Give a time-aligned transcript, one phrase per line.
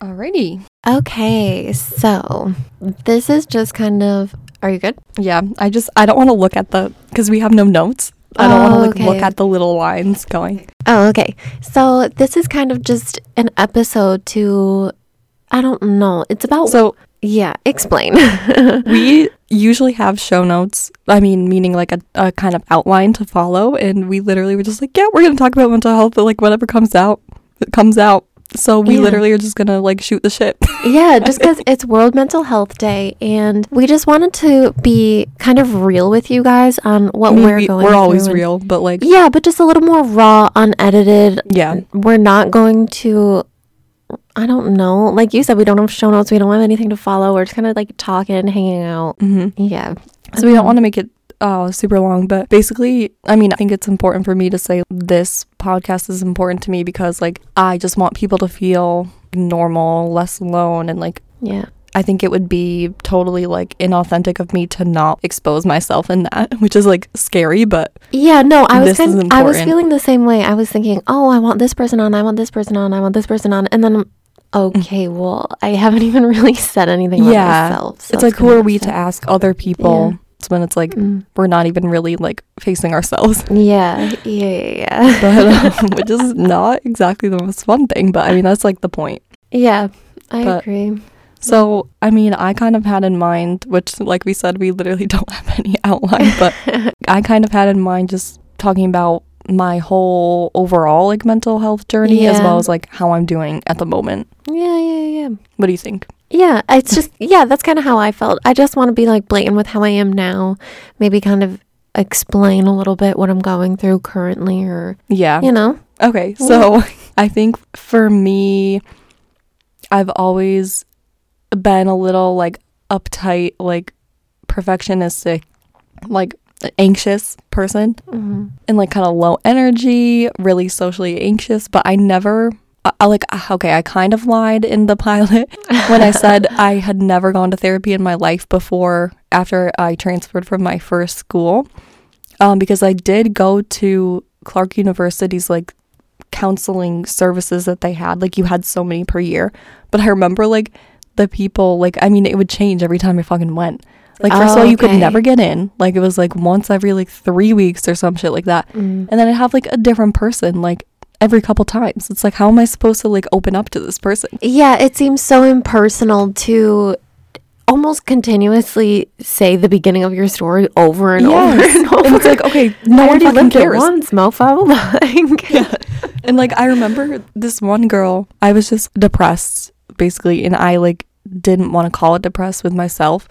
[0.00, 0.64] Alrighty.
[0.86, 4.34] Okay, so this is just kind of.
[4.62, 4.98] Are you good?
[5.18, 8.12] Yeah, I just I don't want to look at the because we have no notes.
[8.36, 10.68] I don't want to like look at the little lines going.
[10.86, 11.34] Oh, okay.
[11.60, 14.92] So this is kind of just an episode to.
[15.50, 16.24] I don't know.
[16.28, 16.68] It's about.
[16.68, 18.14] So yeah, explain.
[18.86, 20.92] we usually have show notes.
[21.08, 24.62] I mean, meaning like a, a kind of outline to follow, and we literally were
[24.62, 27.20] just like, yeah, we're gonna talk about mental health, but like whatever comes out,
[27.60, 28.26] it comes out.
[28.56, 29.00] So we Yeah.
[29.02, 30.56] literally are just gonna like shoot the shit.
[30.86, 35.58] yeah, just because it's World Mental Health Day, and we just wanted to be kind
[35.58, 38.34] of real with you guys on what I mean, we're we, going we're always and-
[38.34, 41.42] real, but like Yeah, but just a little more raw, unedited.
[41.50, 43.44] yeah, We're not going to.
[44.34, 45.06] I don't know.
[45.06, 46.30] Like you said, we don't have show notes.
[46.30, 47.34] We don't have anything to follow.
[47.34, 49.18] We're just kind of like talking, hanging out.
[49.18, 49.60] Mm-hmm.
[49.62, 49.94] Yeah.
[50.36, 51.10] So we don't want to make it
[51.40, 54.82] uh, super long, but basically, I mean, I think it's important for me to say
[54.90, 60.12] this podcast is important to me because, like, I just want people to feel normal,
[60.12, 61.66] less alone, and like, Yeah.
[61.94, 66.24] I think it would be totally like inauthentic of me to not expose myself in
[66.24, 69.98] that, which is like scary, but Yeah, no, I was kind I was feeling the
[69.98, 70.44] same way.
[70.44, 72.14] I was thinking, "Oh, I want this person on.
[72.14, 72.92] I want this person on.
[72.92, 74.10] I want this person on." And then I'm,
[74.54, 77.68] okay, well, I haven't even really said anything about Yeah.
[77.70, 78.00] myself.
[78.02, 80.10] so it's like, who are we to ask other people?
[80.12, 80.18] Yeah.
[80.38, 81.26] It's when it's like Mm.
[81.36, 83.44] we're not even really like facing ourselves.
[83.50, 85.20] Yeah, yeah, yeah, yeah.
[85.20, 88.80] But, um, which is not exactly the most fun thing, but I mean, that's like
[88.80, 89.22] the point.
[89.50, 89.88] yeah,
[90.30, 91.00] I But- agree.
[91.40, 95.06] So, I mean, I kind of had in mind, which, like we said, we literally
[95.06, 96.52] don't have any outline, but
[97.06, 101.88] I kind of had in mind just talking about my whole overall like mental health
[101.88, 104.28] journey as well as like how I'm doing at the moment.
[104.46, 105.28] Yeah, yeah, yeah.
[105.56, 106.06] What do you think?
[106.30, 108.38] Yeah, it's just yeah, that's kind of how I felt.
[108.44, 110.56] I just want to be like blatant with how I am now.
[110.98, 111.60] Maybe kind of
[111.94, 115.40] explain a little bit what I'm going through currently or Yeah.
[115.40, 115.78] you know.
[116.00, 116.34] Okay.
[116.34, 116.82] So,
[117.16, 118.80] I think for me,
[119.90, 120.84] I've always
[121.50, 122.58] been a little like
[122.90, 123.94] uptight, like
[124.46, 125.42] perfectionistic,
[126.06, 126.34] like
[126.78, 127.94] anxious person.
[128.06, 128.50] Mhm.
[128.66, 132.52] and like kind of low energy, really socially anxious, but I never
[132.84, 135.48] I, I like uh, okay, I kind of lied in the pilot
[135.88, 139.94] when I said I had never gone to therapy in my life before after I
[139.94, 141.66] transferred from my first school.
[142.40, 145.74] Um because I did go to Clark University's like
[146.30, 148.20] counseling services that they had.
[148.20, 149.52] Like you had so many per year.
[149.90, 150.72] But I remember like
[151.16, 153.84] the people like I mean it would change every time I fucking went.
[154.20, 155.70] Like first of Oh, all, you could never get in.
[155.78, 158.68] Like it was like once every like three weeks or some shit like that.
[158.70, 159.08] Mm.
[159.08, 160.84] And then I'd have like a different person like
[161.20, 162.10] every couple times.
[162.10, 164.30] It's like how am I supposed to like open up to this person?
[164.42, 166.96] Yeah, it seems so impersonal to
[167.66, 172.06] almost continuously say the beginning of your story over and over and over.
[172.06, 173.76] And it's like, okay, no I one fucking cares.
[173.78, 174.66] once, mofo.
[175.02, 175.74] Like, Yeah.
[176.24, 181.06] And like I remember this one girl, I was just depressed basically and I like
[181.40, 183.28] didn't want to call it depressed with myself.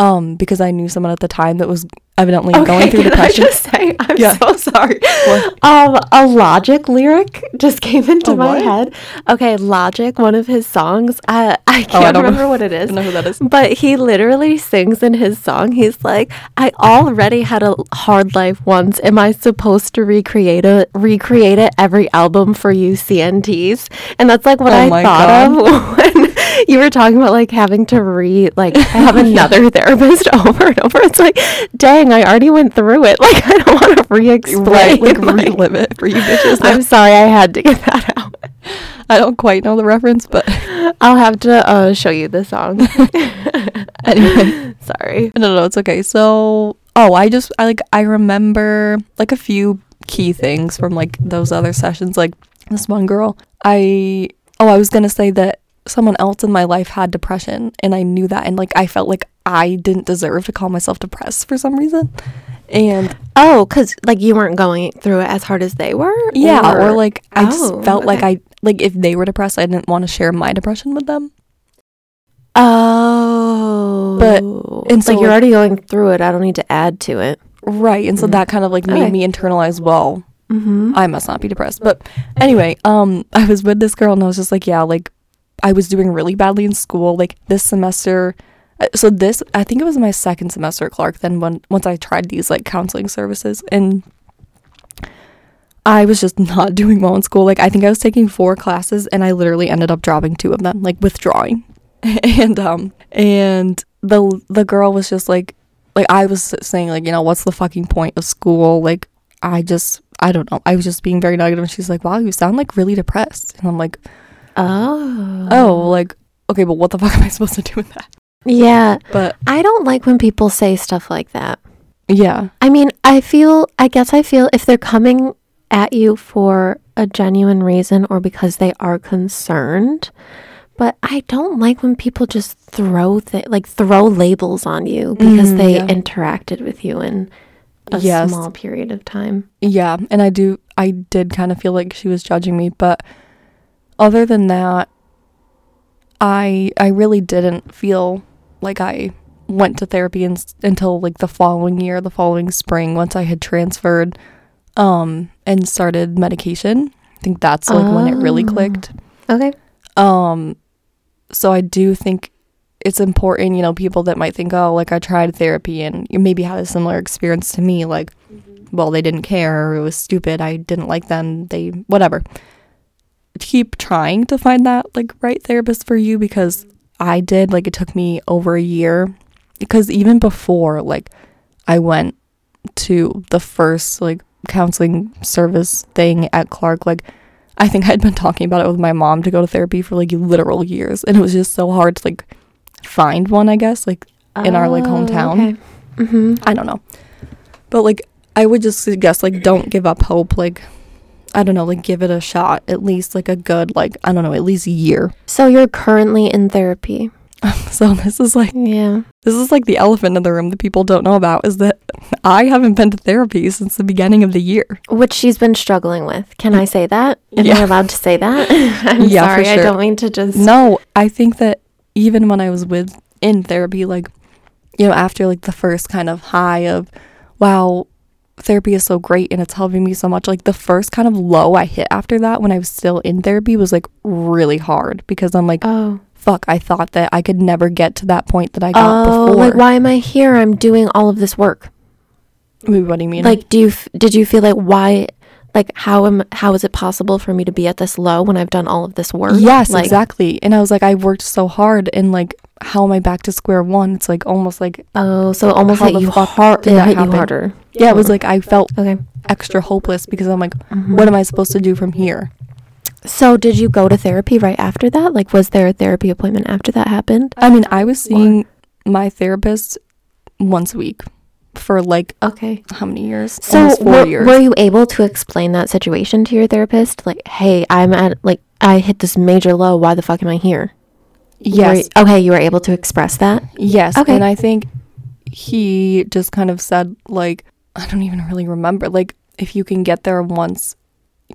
[0.00, 1.84] Um, because I knew someone at the time that was
[2.18, 3.44] evidently going through can depression.
[3.44, 4.32] I just say, I'm Yeah.
[4.36, 4.98] so sorry.
[5.00, 5.58] What?
[5.64, 8.62] Um, a Logic lyric just came into A my what?
[8.62, 8.94] head.
[9.28, 11.20] Okay, Logic, one of his songs.
[11.28, 13.38] I I can't Oh, I remember what it I don't know who that is.
[13.40, 15.72] But he literally sings in his song.
[15.72, 19.00] He's like, "I already had a hard life once.
[19.02, 20.90] Am I supposed to recreate it?
[20.94, 23.88] Recreate it every album for you CNTs?"
[24.18, 26.34] And that's like what Oh I thought of when
[26.68, 30.98] you were talking about like having to re like have another therapist over and over.
[31.02, 31.38] It's like,
[31.76, 33.18] dang, I already went through it.
[33.30, 34.64] Like I don't want to re-explain.
[34.66, 36.58] Right, like like- relive it for you bitches.
[36.62, 38.34] I'm sorry, I had to get that out.
[39.08, 40.44] I don't quite know the reference, but
[41.00, 42.80] I'll have to uh, show you the song.
[44.04, 44.74] anyway.
[44.80, 45.32] sorry.
[45.36, 46.02] No, no, it's okay.
[46.02, 51.16] So, oh, I just I like I remember like a few key things from like
[51.18, 52.16] those other sessions.
[52.16, 52.34] Like
[52.70, 54.28] this one girl, I
[54.58, 58.02] oh, I was gonna say that someone else in my life had depression, and I
[58.02, 61.56] knew that, and like I felt like I didn't deserve to call myself depressed for
[61.58, 62.12] some reason,
[62.68, 66.14] and Oh, because like you weren't going through it as hard as they were.
[66.34, 68.22] yeah, or, like I just Oh, felt like.
[68.22, 71.32] I like if they were depressed, I didn't want to share my depression with them.
[72.54, 74.42] Oh, But-
[74.92, 76.20] and so so, you're already going through it.
[76.20, 77.40] I don't need to add to it.
[77.62, 78.32] Right, and so Mm.
[78.32, 79.10] that kind of like made Okay.
[79.10, 80.22] me internalize well.
[80.50, 80.92] Mm-hmm.
[80.96, 81.80] I must not be depressed.
[81.82, 82.02] But
[82.36, 85.10] anyway, um, I was with this girl and I was just like, yeah, like
[85.62, 87.16] I was doing really badly in school.
[87.16, 88.34] Like this semester,
[88.80, 91.18] uh, so this I think it was my second semester at Clark.
[91.18, 94.02] Then when once I tried these like counseling services and.
[95.86, 97.46] I was just not doing well in school.
[97.46, 100.52] Like I think I was taking four classes and I literally ended up dropping two
[100.52, 101.64] of them, like withdrawing.
[102.22, 105.56] and um and the the girl was just like
[105.96, 108.82] like I was saying like, you know, what's the fucking point of school?
[108.82, 109.08] Like
[109.42, 110.60] I just I don't know.
[110.66, 113.56] I was just being very negative and she's like, "Wow, you sound like really depressed."
[113.58, 113.98] And I'm like,
[114.68, 115.48] Oh.
[115.50, 116.14] Oh, like
[116.50, 118.08] okay, but what the fuck am I supposed to do with that?
[118.44, 118.98] Yeah.
[119.12, 121.58] But I don't like when people say stuff like that.
[122.08, 125.32] yeah, I mean, I feel, I guess I feel if they're coming
[125.70, 130.10] at you for a genuine reason or because they are concerned,
[130.76, 135.52] but I don't like when people just throw th- like throw labels on you because
[135.52, 135.86] Mhm, they yeah.
[135.86, 137.30] interacted with you in
[137.92, 138.30] a Yes.
[138.30, 139.48] small period of time.
[139.60, 143.02] yeah, and I do I did kind of feel like she was judging me, but
[144.00, 144.88] other than that,
[146.20, 148.22] I I really didn't feel
[148.60, 149.12] like I
[149.46, 153.40] went to therapy in, until like the following year, the following spring once I had
[153.40, 154.18] transferred
[154.76, 156.92] um and started medication.
[157.16, 158.52] I think that's like when it really Oh.
[158.52, 158.92] clicked.
[159.28, 159.52] Okay.
[159.96, 160.56] Um,
[161.32, 162.30] so I do think
[162.84, 166.18] it's important, you know, people that might think, oh, like I tried therapy and you
[166.18, 168.12] maybe had a similar experience to me, like,
[168.72, 172.22] well, they didn't care, or it was stupid, I didn't like them, they, whatever.
[173.38, 176.66] Keep trying to find that, like, right therapist for you because
[176.98, 179.14] I did, like, it took me over a year.
[179.58, 181.10] Because even before, like,
[181.68, 182.16] I went
[182.76, 187.02] to the first, like, counseling service thing at Clark, like,
[187.58, 189.94] I think I'd been talking about it with my mom to go to therapy for
[189.94, 192.24] like literal years, and it was just so hard to like
[192.82, 193.50] find one.
[193.50, 195.58] I guess like In our, like, hometown.
[195.98, 196.80] hmm I don't know,
[197.68, 198.00] but like
[198.34, 200.38] I would just suggest like don't give up hope.
[200.38, 200.62] Like
[201.34, 202.62] I don't know, like give it a shot.
[202.68, 205.14] At least like a good like I don't know, at least a year.
[205.26, 207.10] So you're currently in therapy.
[207.70, 209.02] So this is like Yeah.
[209.22, 211.78] this is like the elephant in the room that people don't know about is that
[212.24, 214.66] I haven't been to therapy since the beginning of the year.
[214.90, 216.36] Which she's been struggling with.
[216.36, 217.20] Can I say that?
[217.36, 217.64] Am I Yeah.
[217.64, 218.50] allowed to say that?
[218.84, 219.48] I'm Yeah, sorry.
[219.48, 220.36] I don't mean to just.
[220.36, 221.60] No, I think that
[221.94, 222.92] even when I was with
[223.22, 224.08] in therapy, like,
[224.78, 226.90] you know, after like the first kind of high of,
[227.38, 227.86] wow,
[228.42, 231.16] therapy is so great and it's helping me so much, like the first kind of
[231.16, 235.02] low I hit after that when I was still in therapy was like really hard
[235.06, 236.00] because I'm like, Oh.
[236.14, 239.26] fuck, I thought that I could never get to that point that I got Oh,
[239.28, 239.36] before.
[239.36, 240.34] like why am I here?
[240.36, 241.70] I'm doing all of this work.
[242.66, 243.24] Wait, what do you mean?
[243.24, 245.08] Like, do you f- did you feel like why?
[245.54, 248.36] Like, how am how is it possible for me to be at this low when
[248.36, 249.32] I've done all of this work?
[249.38, 250.38] yes, like, exactly.
[250.42, 253.32] And I was like, I worked so hard and like, how am I back to
[253.32, 253.94] square one?
[253.94, 256.62] It's like almost like, Oh, so almost hit you hard.
[256.62, 257.52] did that hit you harder.
[257.72, 258.98] yeah, it was like I felt Okay.
[259.28, 260.96] extra hopeless because I'm like, Mm-hmm.
[260.96, 262.30] what am I supposed to do from here?
[263.06, 265.14] So, did you go to therapy right after that?
[265.14, 267.34] Like, was there a therapy appointment after that happened?
[267.38, 268.44] I mean, I was seeing
[268.84, 269.78] my therapist
[270.38, 271.00] once a week
[271.54, 272.62] for like Okay.
[272.72, 273.38] how many years?
[273.42, 274.26] So, Almost four were, years.
[274.26, 277.06] were you able to explain that situation to your therapist?
[277.06, 279.78] Like, hey, I'm at like I hit this major low.
[279.78, 280.74] Why the fuck am I here?
[281.40, 283.42] Were yes, you- okay, you were able to express that.
[283.56, 283.96] yes.
[283.96, 284.14] Okay.
[284.14, 284.66] And I think
[285.30, 287.44] he just kind of said like,
[287.76, 288.88] I don't even really remember.
[288.88, 290.76] Like, if you can get there once,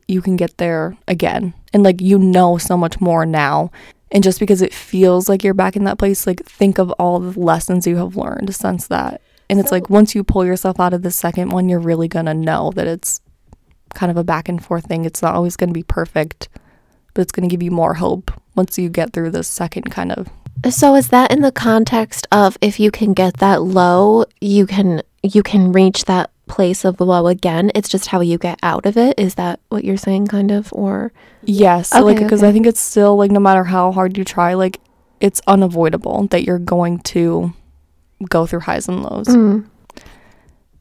[0.08, 3.72] you can get there again, and like you know so much more now.
[4.12, 7.20] And just because it feels like you're back in that place, like think of all
[7.20, 9.22] the lessons you have learned since that.
[9.50, 12.34] And it's like once you pull yourself out of the second one, you're really gonna
[12.34, 13.22] know that it's
[13.96, 15.06] kind of a back and forth thing.
[15.06, 16.50] It's not always gonna be perfect,
[17.16, 20.30] but it's gonna give you more hope once you get through the second kind of
[20.70, 25.02] So, is that in the context of if you can get that low, you can
[25.24, 27.72] you can reach that place of low again?
[27.76, 29.20] It's just how you get out of it.
[29.20, 31.12] Is that what you're saying, kind of, or
[31.44, 32.50] Yes, so, like Okay, because okay.
[32.50, 34.80] I think it's still like no matter how hard you try, like
[35.20, 37.54] it's unavoidable that you're going to
[38.30, 39.28] go through highs and lows.
[39.28, 39.68] Mm.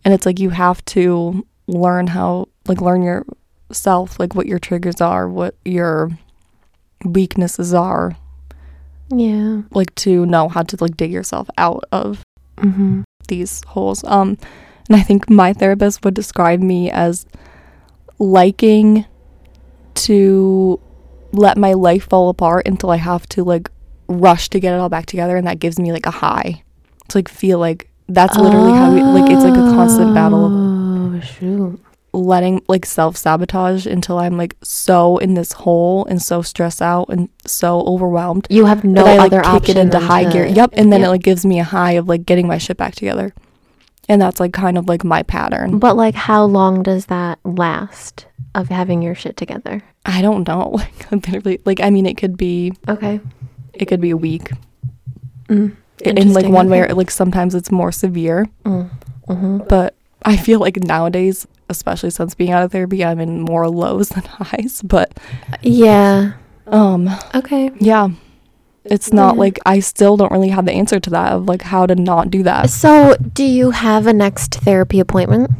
[0.04, 5.00] And it's like you have to learn how like learn yourself, like what your triggers
[5.00, 6.10] are, what your
[7.04, 8.16] weaknesses are,
[9.10, 9.62] yeah.
[9.70, 12.22] like to know how to like dig yourself out of
[12.58, 13.02] Mm-hmm.
[13.28, 14.04] these holes.
[14.04, 14.38] Um,
[14.88, 17.26] and I think my therapist would describe me as
[18.20, 19.04] liking
[19.94, 20.80] to
[21.32, 23.70] let my life fall apart until I have to like
[24.08, 26.62] rush to get it all back together, and that gives me like a high.
[27.08, 30.52] To like feel like that's literally how we like it's like a constant battle of
[31.16, 31.80] Oh shoot.
[32.14, 37.08] Letting like self sabotage until I'm like so in this hole and so stressed out
[37.08, 40.30] and so overwhelmed You have no I like other kick option it into high to-
[40.32, 40.46] gear.
[40.46, 41.06] Yep, and then Yep.
[41.06, 43.34] it like gives me a high of like getting my shit back together,
[44.08, 45.78] and that's like kind of like my pattern.
[45.78, 49.82] But like, how long does that last of having your shit together?
[50.06, 53.20] I don't know, like literally, like I mean, it could be Okay.
[53.72, 54.50] it could be a week
[55.48, 55.76] Mm.
[56.00, 58.46] in like one way, or like sometimes it's more severe.
[58.64, 58.88] Mm.
[59.26, 63.68] hmm But I feel like nowadays, especially since being out of therapy, I'm in more
[63.68, 64.82] lows than highs.
[64.82, 65.18] But
[65.62, 66.32] Yeah.
[66.66, 67.70] um, Okay.
[67.78, 68.08] yeah,
[68.84, 69.40] it's not Yeah.
[69.40, 72.30] like I still don't really have the answer to that of like how to not
[72.30, 72.70] do that.
[72.70, 75.50] So, do you have a next therapy appointment?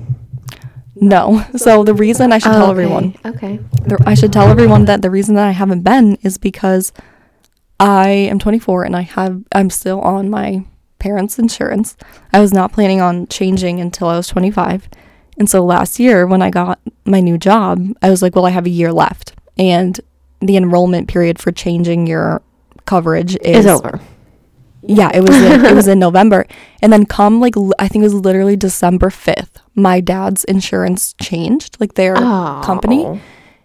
[0.97, 1.45] No.
[1.57, 2.71] So the reason I should tell Oh, okay.
[2.71, 3.59] everyone, Okay.
[3.83, 6.93] the, I should tell everyone that the reason that I haven't been is because
[7.81, 10.65] I am 24 and I have I'm still on my
[11.01, 11.97] parents' insurance.
[12.33, 14.89] I was not planning on changing until I was 25.
[15.39, 18.51] And so last year when I got my new job, I was like, well, I
[18.51, 19.35] have a year left.
[19.59, 20.01] And
[20.41, 22.43] the enrollment period for changing your
[22.87, 24.01] coverage is Is over.
[24.83, 26.47] yeah, it was in, it was in November,
[26.83, 29.59] and then come like l- I think it was literally December fifth.
[29.75, 32.61] My dad's insurance changed, like their Oh.
[32.65, 33.21] company,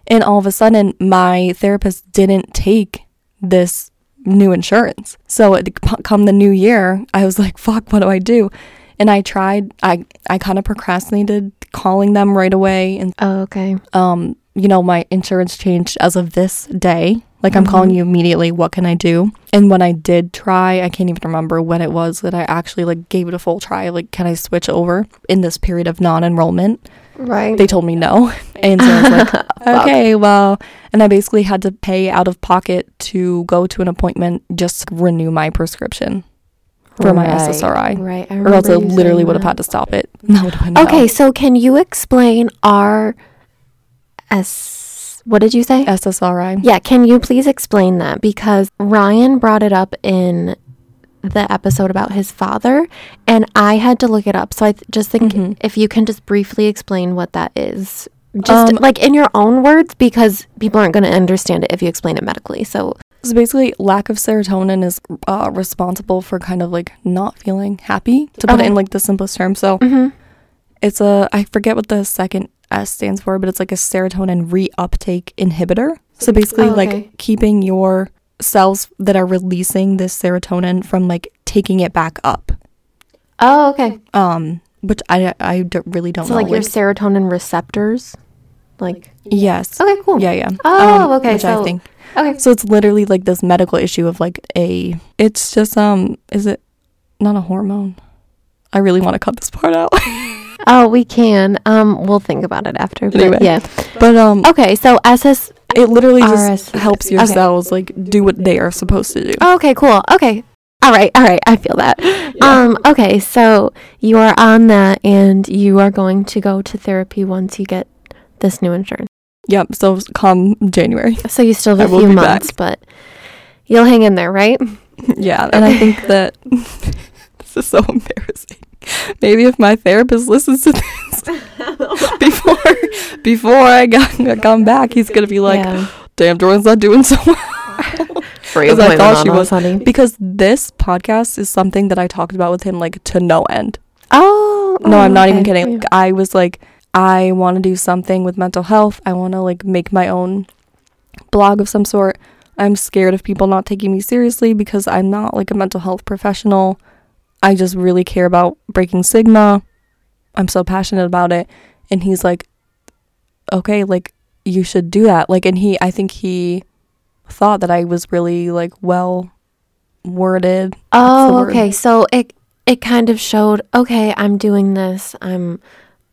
[0.07, 3.01] and all of a sudden my therapist didn't take
[3.41, 3.91] this
[4.25, 5.17] new insurance.
[5.27, 5.69] So it,
[6.03, 8.49] come the new year, I was like, "Fuck, what do I do?"
[8.97, 9.73] And I tried.
[9.83, 13.77] I I kind of procrastinated calling them right away, and Oh, okay.
[13.93, 17.23] um, you know, my insurance changed as of this day.
[17.41, 18.51] Like, I'm calling you immediately.
[18.51, 19.31] What can I do?
[19.53, 22.83] And when I did try, I can't even remember when it was that I actually
[22.83, 23.87] like gave it a full try.
[23.87, 26.89] Like, can I switch over in this period of non-enrollment?
[27.15, 27.57] Right.
[27.57, 30.59] They told me no, and so I was like, okay, well,
[30.91, 34.87] and I basically had to pay out of pocket to go to an appointment just
[34.89, 36.25] to renew my prescription
[37.01, 38.27] for my Right, SSRI, Right.
[38.31, 40.09] I or else I literally would have had to stop it.
[40.23, 40.83] No, would have been no.
[40.83, 43.15] Okay, so can you explain our
[44.31, 45.21] S?
[45.25, 45.85] What did you say?
[45.85, 46.59] SSRI.
[46.63, 48.21] Yeah, can you please explain that?
[48.21, 50.55] Because Ryan brought it up in
[51.21, 52.87] the episode about his father,
[53.27, 54.53] and I had to look it up.
[54.53, 55.57] So I th- just think Mhm.
[55.61, 58.07] if you can just briefly explain what that is,
[58.41, 61.81] just Um, like in your own words, because people aren't going to understand it if
[61.81, 62.63] you explain it medically.
[62.63, 67.77] So, So basically, lack of serotonin is uh, responsible for kind of like not feeling
[67.79, 69.55] happy, to put it in like the simplest term.
[69.55, 70.13] So Mhm.
[70.81, 74.47] it's a, I forget what the second S stands for, but it's like a serotonin
[74.49, 75.97] reuptake inhibitor.
[76.19, 76.75] So basically, Oh, okay.
[76.75, 78.09] like keeping your
[78.41, 82.51] cells that are releasing this serotonin from like taking it back up.
[83.41, 83.99] oh, okay.
[84.13, 86.41] Um, which I I d- really don't So know.
[86.41, 88.15] like your serotonin receptors,
[88.79, 90.21] like yes, okay, cool.
[90.21, 90.49] yeah, yeah.
[90.63, 91.81] Oh, okay, Which I so- think
[92.17, 92.37] Okay.
[92.37, 96.61] So it's literally like this medical issue of like a it's just um is it
[97.19, 97.95] not a hormone?
[98.73, 99.89] I really want to cut this part out.
[100.67, 101.57] Oh, we can.
[101.65, 103.09] Um, we'll think about it after.
[103.09, 103.37] But Anyway.
[103.41, 103.65] yeah.
[103.97, 105.53] but um Okay, so SS.
[105.73, 107.33] it literally RS just helps your okay.
[107.33, 109.33] cells like do what they are supposed to do.
[109.39, 110.03] Oh, okay, cool.
[110.11, 110.43] Okay.
[110.83, 111.39] All right, all right.
[111.47, 111.99] I feel that.
[112.41, 117.23] Um, okay, so you are on that and you are going to go to therapy
[117.25, 117.87] once you get
[118.39, 119.08] this new insurance.
[119.49, 121.15] Yep, so come January.
[121.29, 122.79] So you still have a few months, but
[123.65, 124.59] you'll hang in there, right?
[125.17, 126.37] yeah, and I think that
[127.39, 128.57] this is so embarrassing.
[129.21, 131.21] Maybe if my therapist listens to this
[132.19, 132.57] before
[133.23, 135.87] before I got come back, he's gonna be like, yeah.
[136.15, 137.35] "Damn, Jordan's not doing so well."
[138.53, 139.77] Because I thought she was- honey.
[139.77, 143.77] because this podcast is something that I talked about with him like to no end.
[144.11, 145.51] Oh, No, oh, I'm not even okay.
[145.53, 145.79] kidding.
[145.79, 146.59] Like, I was like,
[146.93, 148.99] I want to do something with mental health.
[149.05, 150.47] I want to like make my own
[151.31, 152.17] blog of some sort.
[152.57, 156.03] I'm scared of people not taking me seriously because I'm not like a mental health
[156.05, 156.79] professional.
[157.41, 159.61] I just really care about breaking stigma.
[160.35, 161.47] I'm so passionate about it.
[161.89, 162.47] And he's like,
[163.51, 164.13] okay, like
[164.45, 165.29] you should do that.
[165.29, 166.63] Like, and he, I think he
[167.29, 169.31] thought that I was really like well
[170.03, 170.75] worded.
[170.91, 171.49] Oh, word?
[171.51, 171.71] okay.
[171.71, 172.33] So it
[172.65, 175.15] it kind of showed, okay, I'm doing this.
[175.21, 175.59] I'm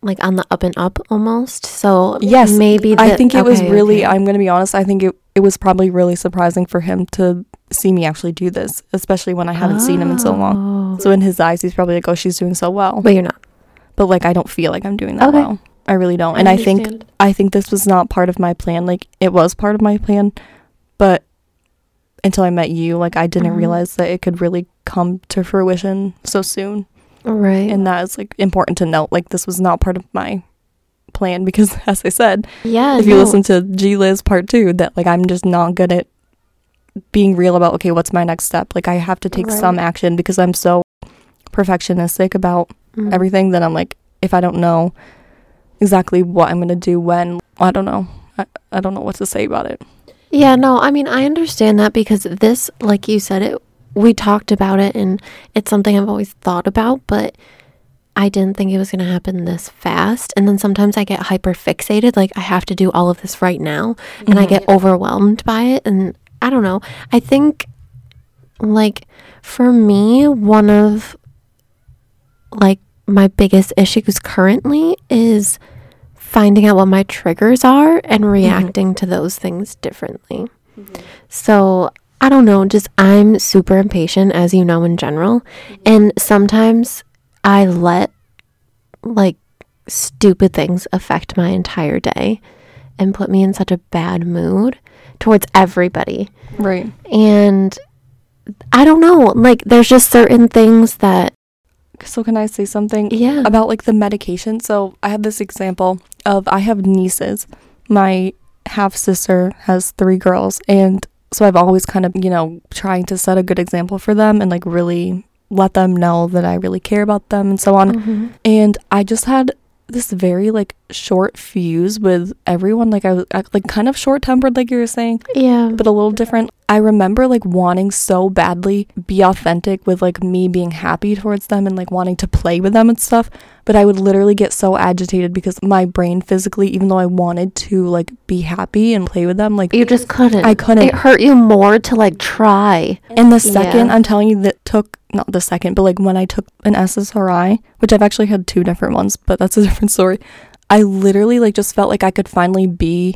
[0.06, 1.66] like on the up and up almost.
[1.66, 4.14] So Yes, maybe I think it was really, okay.
[4.14, 7.06] I'm going to be honest, I think it, it was probably really surprising for him
[7.12, 10.96] to see me actually do this, especially when I haven't seen him in so long.
[10.96, 10.98] Oh.
[11.02, 13.00] So in his eyes, he's probably like, oh, she's doing so well.
[13.02, 13.36] But you're not.
[13.96, 15.38] But like, I don't feel like I'm doing that Okay.
[15.38, 15.58] well.
[15.88, 16.36] I really don't.
[16.36, 17.02] And I, think.
[17.20, 18.86] I think this was not part of my plan.
[18.86, 20.32] Like, it was part of my plan,
[20.98, 21.22] but
[22.24, 23.56] until I met you, like, I didn't Mhm.
[23.56, 26.86] realize that it could really come to fruition so soon.
[27.26, 27.70] Right.
[27.70, 29.08] And that is like important to note.
[29.10, 30.42] Like, this was not part of my
[31.12, 32.98] plan because, as I said, yeah.
[32.98, 36.06] if you listen to G Liz part two, that like I'm just not good at
[37.12, 38.74] being real about okay, what's my next step?
[38.74, 39.58] Like I have to take Right.
[39.58, 40.82] some action because I'm so
[41.52, 43.12] perfectionistic about Mhm.
[43.12, 44.92] everything that I'm like, if I don't know
[45.80, 48.06] exactly what I'm gonna do when, I don't know.
[48.38, 49.82] I, I don't know what to say about it.
[50.30, 53.62] Yeah, no, I mean, I understand that because this, like you said, it
[53.96, 55.20] we talked about it and
[55.54, 57.34] it's something I've always thought about, but
[58.14, 60.32] I didn't think it was going to happen this fast.
[60.36, 63.40] And then sometimes I get hyper fixated, like I have to do all of this
[63.42, 64.48] right now, and I Mhm.
[64.50, 65.82] get overwhelmed by it.
[65.86, 66.80] And I don't know.
[67.12, 67.66] I think,
[68.60, 69.06] like,
[69.42, 71.16] for me, one of
[72.52, 75.58] like my biggest issues currently is
[76.14, 80.46] finding out what my triggers are and reacting to those things differently.
[81.28, 85.40] So, I don't know, just I'm super impatient, as you know, in general.
[85.40, 85.82] Mm-hmm.
[85.86, 87.04] And sometimes
[87.44, 88.10] I let,
[89.02, 89.36] like,
[89.88, 92.40] stupid things affect my entire day
[92.98, 94.78] and put me in such a bad mood
[95.20, 96.28] towards everybody.
[96.58, 96.90] Right.
[97.12, 97.78] And
[98.72, 101.34] I don't know, like there's just certain things that
[102.04, 103.42] So can I say something yeah.
[103.44, 104.60] about like the medication?
[104.60, 107.46] So I have this example of I have nieces.
[107.88, 108.32] My
[108.66, 111.06] half sister has three girls and
[111.36, 114.40] so I've always kind of, you know, trying to set a good example for them
[114.40, 117.88] and like really let them know that I really care about them and so on.
[117.92, 118.32] Mhm.
[118.44, 119.52] And I just had
[119.88, 122.88] this very like short fuse with everyone.
[122.90, 125.70] Like I was like kind of short tempered, like you were saying, Yeah.
[125.74, 126.48] but a little different.
[126.68, 131.66] I remember like wanting so badly be authentic with like me being happy towards them
[131.66, 133.30] and like wanting to play with them and stuff.
[133.64, 137.54] But I would literally get so agitated because my brain physically, even though I wanted
[137.56, 140.44] to like be happy and play with them, like you just couldn't.
[140.44, 140.88] I couldn't.
[140.88, 142.98] It hurt you more to like try.
[143.10, 143.94] And the second, Yeah.
[143.94, 147.58] I'm telling you, that took not the second, but like when I took an SSRI,
[147.78, 150.18] which I've actually had two different ones, but that's a different story.
[150.68, 153.14] I literally like just felt like I could finally be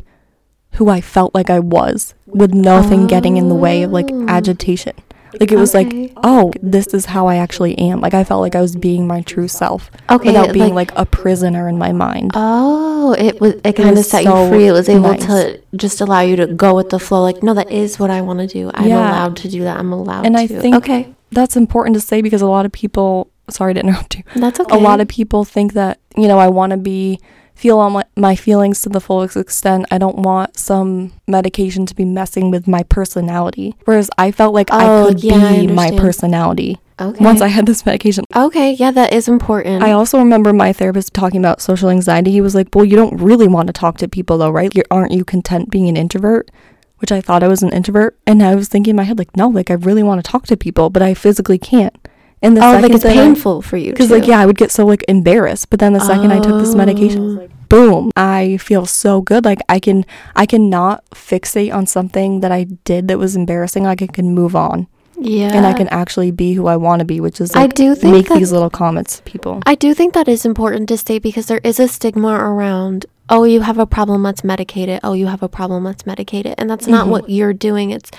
[0.73, 4.25] who I felt like I was with nothing getting in the way of like Oh.
[4.27, 4.93] agitation.
[5.39, 6.01] Like it was Okay.
[6.07, 8.01] like, oh, this is how I actually am.
[8.01, 10.27] Like I felt like I was being my true self Okay.
[10.29, 12.31] without being like, a prisoner in my mind.
[12.33, 14.67] Oh, it was it kind of set so you free.
[14.67, 15.25] It was able nice.
[15.27, 17.21] to just allow you to go with the flow.
[17.21, 18.71] Like, no, that is what I want to do.
[18.73, 19.09] I'm Yeah.
[19.09, 19.77] allowed to do that.
[19.79, 20.41] I'm allowed And to.
[20.41, 24.17] I think- okay, That's important to say because a lot of people, sorry to interrupt
[24.17, 24.23] you.
[24.35, 24.75] that's okay.
[24.75, 27.19] a lot of people think that you know i want to be
[27.61, 29.85] feel all my, my feelings to the fullest extent.
[29.91, 33.75] I don't want some medication to be messing with my personality.
[33.85, 37.23] Whereas i felt like i Oh, could yeah, I be my personality okay.
[37.23, 38.23] once i had this medication.
[38.35, 39.83] Okay, yeah, that is important.
[39.83, 42.31] i also remember my therapist talking about social anxiety.
[42.31, 44.73] He was like well you don't really want to talk to people though right?
[44.75, 46.49] You aren't you content being an introvert?
[46.97, 48.17] Which i thought i was an introvert.
[48.29, 50.43] And i was thinking in my head like no like i really want to talk
[50.47, 51.95] to people but i physically can't
[52.41, 54.45] and the oh, like second it's that I- painful for you because like yeah i
[54.45, 57.35] would get so like embarrassed but then the second i took this medication I was
[57.35, 57.41] Oh.
[57.41, 60.05] like boom i feel so good like i can
[60.35, 64.55] i cannot fixate on something that i did that was embarrassing like i can move
[64.55, 64.87] on
[65.23, 67.67] yeah, and i can actually be who i want to be which is like I
[67.67, 70.89] do think make that these little comments to people I do think that is important
[70.89, 74.87] to state because there is a stigma around, oh, you have a problem, let's medicate
[74.87, 74.99] it.
[75.03, 76.55] Oh, you have a problem, let's medicate it.
[76.57, 77.09] And that's not Mhm.
[77.11, 77.91] what you're doing.
[77.91, 78.09] It's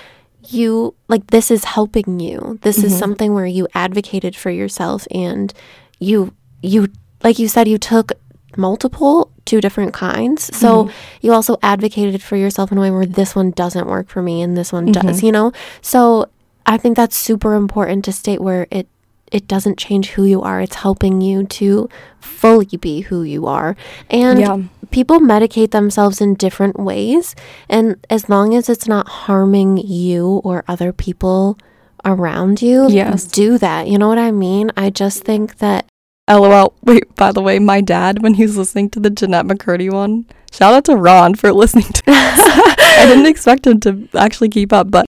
[0.49, 2.59] you, like, this is helping you.
[2.61, 2.99] This is Mhm.
[2.99, 5.53] something where you advocated for yourself and
[5.99, 6.87] you, you,
[7.23, 8.11] like you said, you took
[8.57, 10.55] multiple, two different kinds.
[10.55, 10.91] So Mhm.
[11.21, 14.41] you also advocated for yourself in a way where this one doesn't work for me
[14.41, 15.23] and this one does, Mhm.
[15.23, 15.51] you know?
[15.81, 16.27] So
[16.65, 18.87] I think that's super important to state where it
[19.33, 20.61] it doesn't change who you are.
[20.61, 21.89] It's helping you to
[22.21, 23.75] fully be who you are.
[24.09, 24.57] And yeah
[24.93, 27.35] people medicate themselves in different ways.
[27.67, 31.57] And as long as it's not harming you or other people
[32.05, 33.25] around you, Yes.
[33.25, 33.87] do that.
[33.87, 34.71] You know what I mean?
[34.77, 35.87] I just think that
[36.29, 39.91] lol wait by the way my dad when he was listening to the Jennette McCurdy
[39.91, 44.71] one shout out to ron for listening to i didn't expect him to actually keep
[44.71, 45.05] up but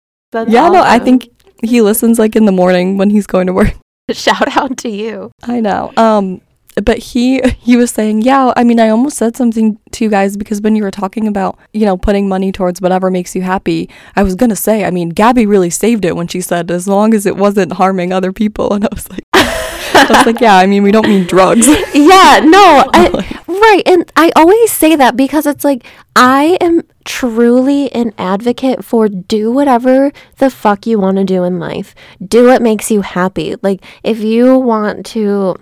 [0.48, 1.28] yeah no i think
[1.62, 3.74] he listens like in the morning when he's going to work
[4.10, 5.32] shout out to you.
[5.42, 5.92] I know.
[5.96, 6.40] Um
[6.82, 10.36] but he he was saying, "Yeah, I mean, I almost said something to you guys
[10.36, 13.90] because when you were talking about, you know, putting money towards whatever makes you happy,
[14.16, 17.12] I was to say, I mean, Gabby really saved it when she said as long
[17.14, 19.24] as it wasn't harming other people." And I was like
[19.94, 23.82] I was like, "Yeah, I mean, we don't mean drugs." Yeah, no, I, right.
[23.86, 25.84] And I always say that because it's like
[26.16, 31.58] I am truly an advocate for do whatever the fuck you want to do in
[31.58, 31.94] life.
[32.26, 33.56] Do what makes you happy.
[33.62, 35.56] Like if you want to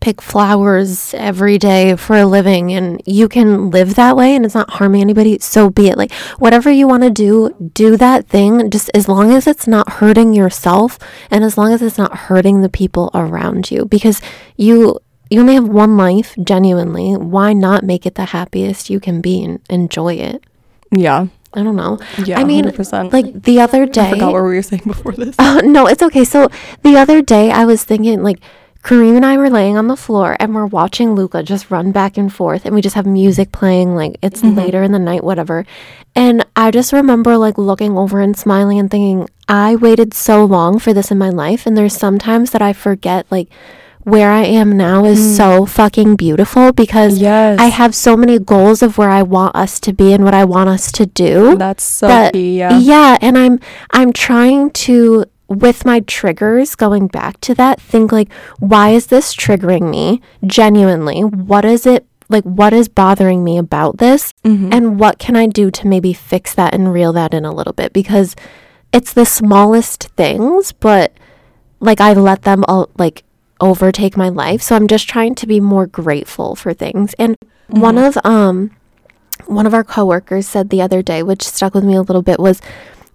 [0.00, 4.54] pick flowers every day for a living and you can live that way and it's
[4.54, 5.98] not harming anybody, so be it.
[5.98, 9.92] Like whatever you want to do, do that thing just as long as it's not
[9.94, 10.98] hurting yourself
[11.30, 14.20] and as long as it's not hurting the people around you because
[14.56, 14.98] you
[15.30, 19.44] you only have one life genuinely why not make it the happiest you can be
[19.44, 20.42] and enjoy it
[20.90, 21.26] yeah.
[21.54, 22.40] i don't know Yeah.
[22.40, 23.12] I mean, 100%.
[23.12, 25.36] like the other day I forgot what we were saying before this.
[25.38, 26.24] Oh, no, it's okay.
[26.24, 26.48] So
[26.82, 28.40] the other day I was thinking like
[28.82, 32.16] Kareem and I were laying on the floor and we're watching Luca just run back
[32.16, 34.56] and forth and we just have music playing like it's Mhm.
[34.56, 35.66] later in the night whatever.
[36.16, 40.78] And I just remember like looking over and smiling and thinking I waited so long
[40.78, 43.48] for this in my life and there's sometimes that I forget like
[44.04, 45.36] where I am now is Mm.
[45.36, 47.58] so fucking beautiful because yes.
[47.60, 50.46] I have so many goals of where I want us to be and what I
[50.46, 52.78] want us to do That's so that- key, yeah.
[52.78, 53.60] yeah and i'm
[53.92, 59.34] i'm trying to with my triggers going back to that think like why is this
[59.34, 64.72] triggering me genuinely what is it like what is bothering me about this Mhm.
[64.72, 67.72] and what can i do to maybe fix that and reel that in a little
[67.72, 68.36] bit because
[68.92, 71.12] it's the smallest things but
[71.80, 73.24] like i let them all like
[73.62, 74.62] overtake my life.
[74.62, 77.12] So I'm just trying to be more grateful for things.
[77.18, 77.36] And
[77.68, 78.70] one of um
[79.44, 82.40] one of our coworkers said the other day, which stuck with me a little bit,
[82.40, 82.62] was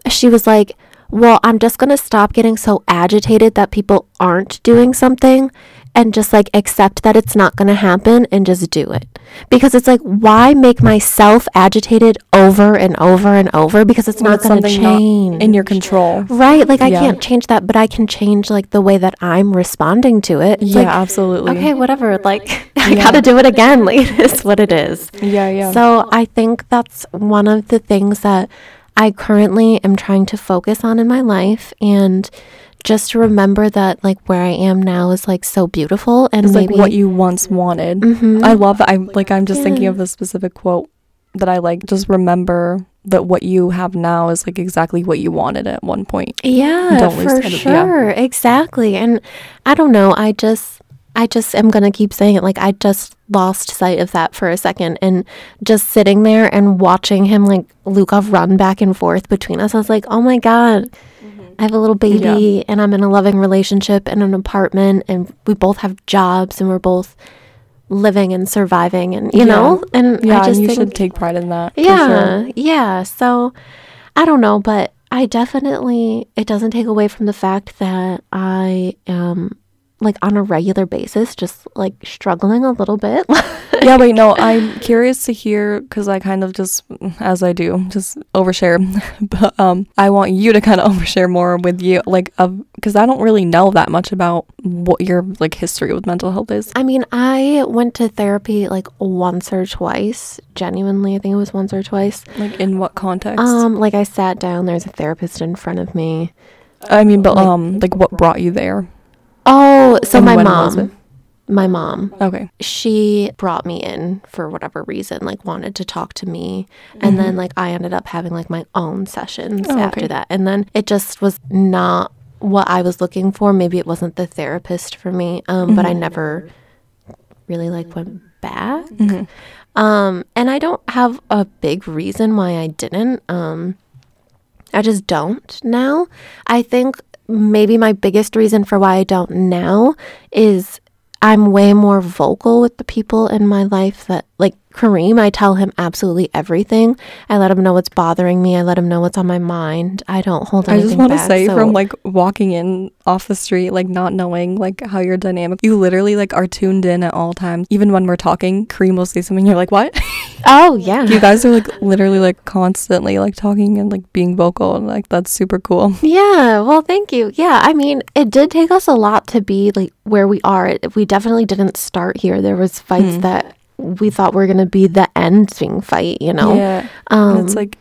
[0.08, 0.76] she was like,
[1.12, 5.52] Well, I'm just gonna stop getting so agitated that people aren't doing something
[5.94, 9.06] and just like accept that it's not gonna happen and just do it.
[9.50, 13.86] Because it's like, why make myself agitated over and over and over?
[13.86, 15.42] Because it's When not gonna change.
[15.42, 16.24] in your control.
[16.24, 17.00] Right, like I Yeah.
[17.00, 20.62] can't change that, but I can change like the way that I'm responding to it.
[20.62, 21.58] It's Yeah, like, absolutely.
[21.58, 22.20] okay, whatever.
[22.24, 23.86] Like I gotta do it again.
[23.86, 25.10] Like it is what it is.
[25.22, 25.72] Yeah, yeah.
[25.72, 28.50] So I think that's one of the things that
[28.98, 32.30] I currently am trying to focus on in my life and
[32.84, 36.56] just to remember that like where I am now is like so beautiful and it's
[36.56, 38.00] like maybe what you once wanted.
[38.02, 38.44] Mhm.
[38.44, 38.90] I love that.
[38.90, 40.90] I'm like I'm just thinking of the specific quote
[41.34, 41.86] that I like.
[41.86, 46.06] Just remember that what you have now is like exactly what you wanted at one
[46.06, 46.40] point.
[46.44, 47.50] Yeah, for of- yeah.
[47.50, 48.10] sure.
[48.12, 48.96] Exactly.
[48.96, 49.20] And
[49.66, 50.82] I don't know, I just
[51.16, 54.36] I just am going to keep saying it like I just lost sight of that
[54.36, 55.24] for a second and
[55.64, 59.74] just sitting there and watching him like Luca run back and forth between us.
[59.74, 60.92] I was like, "Oh my god.
[61.24, 61.42] Mm-hmm.
[61.58, 65.34] I have a little baby and I'm in a loving relationship and an apartment and
[65.48, 67.16] we both have jobs and we're both
[67.88, 69.46] living and surviving and you Yeah.
[69.46, 71.74] know and Yeah, I just and you think should take pride in that.
[71.78, 72.08] yeah,
[72.44, 72.50] sure.
[72.56, 73.04] yeah.
[73.04, 73.54] So
[74.16, 78.96] I don't know, but I definitely it doesn't take away from the fact that I
[79.08, 79.58] am
[80.02, 83.26] like on a regular basis just like struggling a little bit.
[83.82, 86.84] yeah, wait, no, I'm curious to hear because I kind of just,
[87.20, 88.80] as I do, just overshare.
[89.22, 92.96] but um, I want you to kind of overshare more with you, like, of because
[92.96, 96.72] I don't really know that much about what your like history with mental health is.
[96.76, 100.40] I mean, I went to therapy like once or twice.
[100.56, 102.24] Genuinely, I think it was once or twice.
[102.38, 103.40] Like, in what context?
[103.40, 106.34] Um, like I sat down, there's a therapist in front of me.
[106.90, 108.88] I mean, but um, like, what brought you there?
[109.46, 110.92] Oh, so And my mom.
[111.48, 112.14] My mom.
[112.20, 112.50] Okay.
[112.60, 116.66] she brought me in for whatever reason, like wanted to talk to me.
[117.02, 120.08] And then like I ended up having like my own sessions Oh, after okay.
[120.08, 120.26] that.
[120.32, 123.54] And then it just was not what I was looking for.
[123.54, 125.44] Maybe it wasn't the therapist for me.
[125.48, 126.50] Um, but I never
[127.48, 128.86] really like went back.
[129.76, 133.22] Um, and I don't have a big reason why I didn't.
[133.30, 133.78] Um,
[134.74, 136.08] I just don't now.
[136.48, 139.96] I think maybe my biggest reason for why I don't now
[140.32, 140.80] is
[141.22, 145.56] I'm way more vocal with the people in my life that like Kareem, I tell
[145.56, 146.98] him absolutely everything.
[147.30, 148.58] I let him know what's bothering me.
[148.58, 150.04] I let him know what's on my mind.
[150.10, 153.36] I don't hold I just want to say so- from like walking in off the
[153.36, 157.14] street, like not knowing like how you're dynamic, you literally like are tuned in at
[157.14, 157.68] all times.
[157.70, 159.98] Even when we're talking, Kareem will say something, you're like, what?
[160.46, 164.76] oh yeah, you guys are like literally like constantly like talking and like being vocal
[164.76, 165.94] and like that's super cool.
[166.16, 167.32] Yeah, well, thank you.
[167.34, 170.68] Yeah, I mean, it did take us a lot to be like where we are.
[170.68, 172.42] It, we definitely didn't start here.
[172.42, 173.22] There was fights Hmm.
[173.22, 176.56] that we thought we were going to be the ending fight, you know.
[176.56, 176.88] Yeah.
[177.08, 177.78] Um, it's like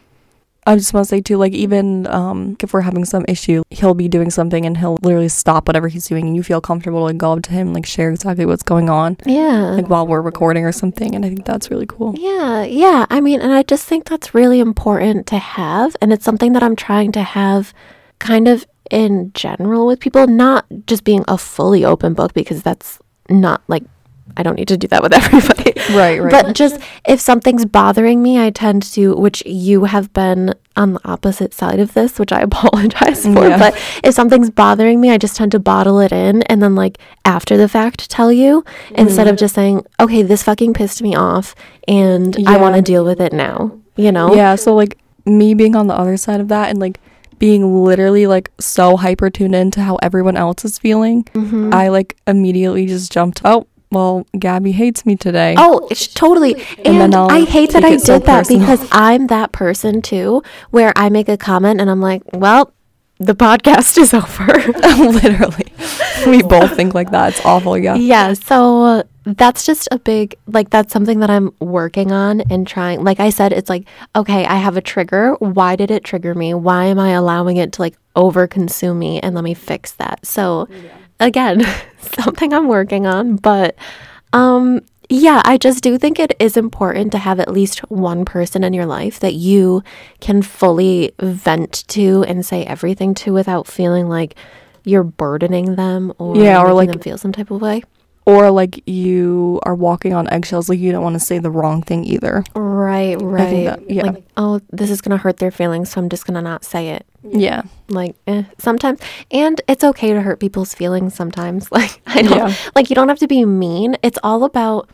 [0.66, 3.94] I just want to say too, like even um if we're having some issue, he'll
[3.94, 7.12] be doing something and he'll literally stop whatever he's doing and you feel comfortable to
[7.12, 9.16] go up to him and like share exactly what's going on.
[9.26, 9.72] yeah.
[9.72, 11.14] Like while we're recording or something.
[11.14, 12.14] And I think that's really cool.
[12.16, 13.04] Yeah, yeah.
[13.10, 15.96] I mean, and I just think that's really important to have.
[16.00, 17.74] And it's something that I'm trying to have
[18.18, 22.98] kind of in general with people, not just being a fully open book because that's
[23.28, 23.82] not like,
[24.36, 25.72] I don't need to do that with everybody.
[25.94, 26.30] Right, right.
[26.30, 31.00] But just if something's bothering me, I tend to, which you have been on the
[31.04, 33.48] opposite side of this, which I apologize for.
[33.48, 33.58] Yeah.
[33.58, 36.98] But if something's bothering me, I just tend to bottle it in and then, like,
[37.24, 41.54] after the fact, tell you instead of just saying, okay, this fucking pissed me off
[41.86, 44.34] and I want to deal with it now, you know?
[44.34, 47.00] Yeah, so like me being on the other side of that and like
[47.38, 51.72] being literally like so hyper tuned into how everyone else is feeling, mm-hmm.
[51.72, 55.54] I like immediately just jumped, oh, well, Gabby hates me today.
[55.56, 56.54] Oh, it's totally.
[56.84, 58.60] And And, then I'll hate that I it so did that personal.
[58.60, 62.72] because I'm that person too, where I make a comment and I'm like, well,
[63.18, 64.44] the podcast is over.
[65.12, 65.72] literally.
[66.26, 67.30] We both think like that.
[67.36, 67.94] It's awful, yeah.
[67.94, 68.32] yeah.
[68.34, 73.04] So uh, that's just a big, like, that's something that I'm working on and trying.
[73.04, 75.34] Like I said, it's like, okay, I have a trigger.
[75.38, 76.54] Why did it trigger me?
[76.54, 79.20] Why am I allowing it to like over consume me?
[79.20, 80.26] And let me fix that.
[80.26, 80.68] So,
[81.24, 81.62] again,
[81.98, 83.74] something I'm working on, but
[84.32, 88.64] um yeah, I just do think it is important to have at least one person
[88.64, 89.82] in your life that you
[90.20, 94.34] can fully vent to and say everything to without feeling like
[94.82, 97.82] you're burdening them or Yeah, or like- them feel some type of way.
[98.26, 101.82] Or like you are walking on eggshells like you don't want to say the wrong
[101.82, 103.64] thing either Right, right.
[103.64, 104.04] that- yeah.
[104.04, 107.06] Like, oh, this is gonna hurt their feelings, so I'm just gonna not say it.
[107.22, 111.68] yeah Like, eh, sometimes, and it's okay to hurt people's feelings sometimes.
[111.72, 112.54] Like, I don't, Yeah.
[112.74, 113.96] like, you don't have to be mean.
[114.02, 114.88] It's all about,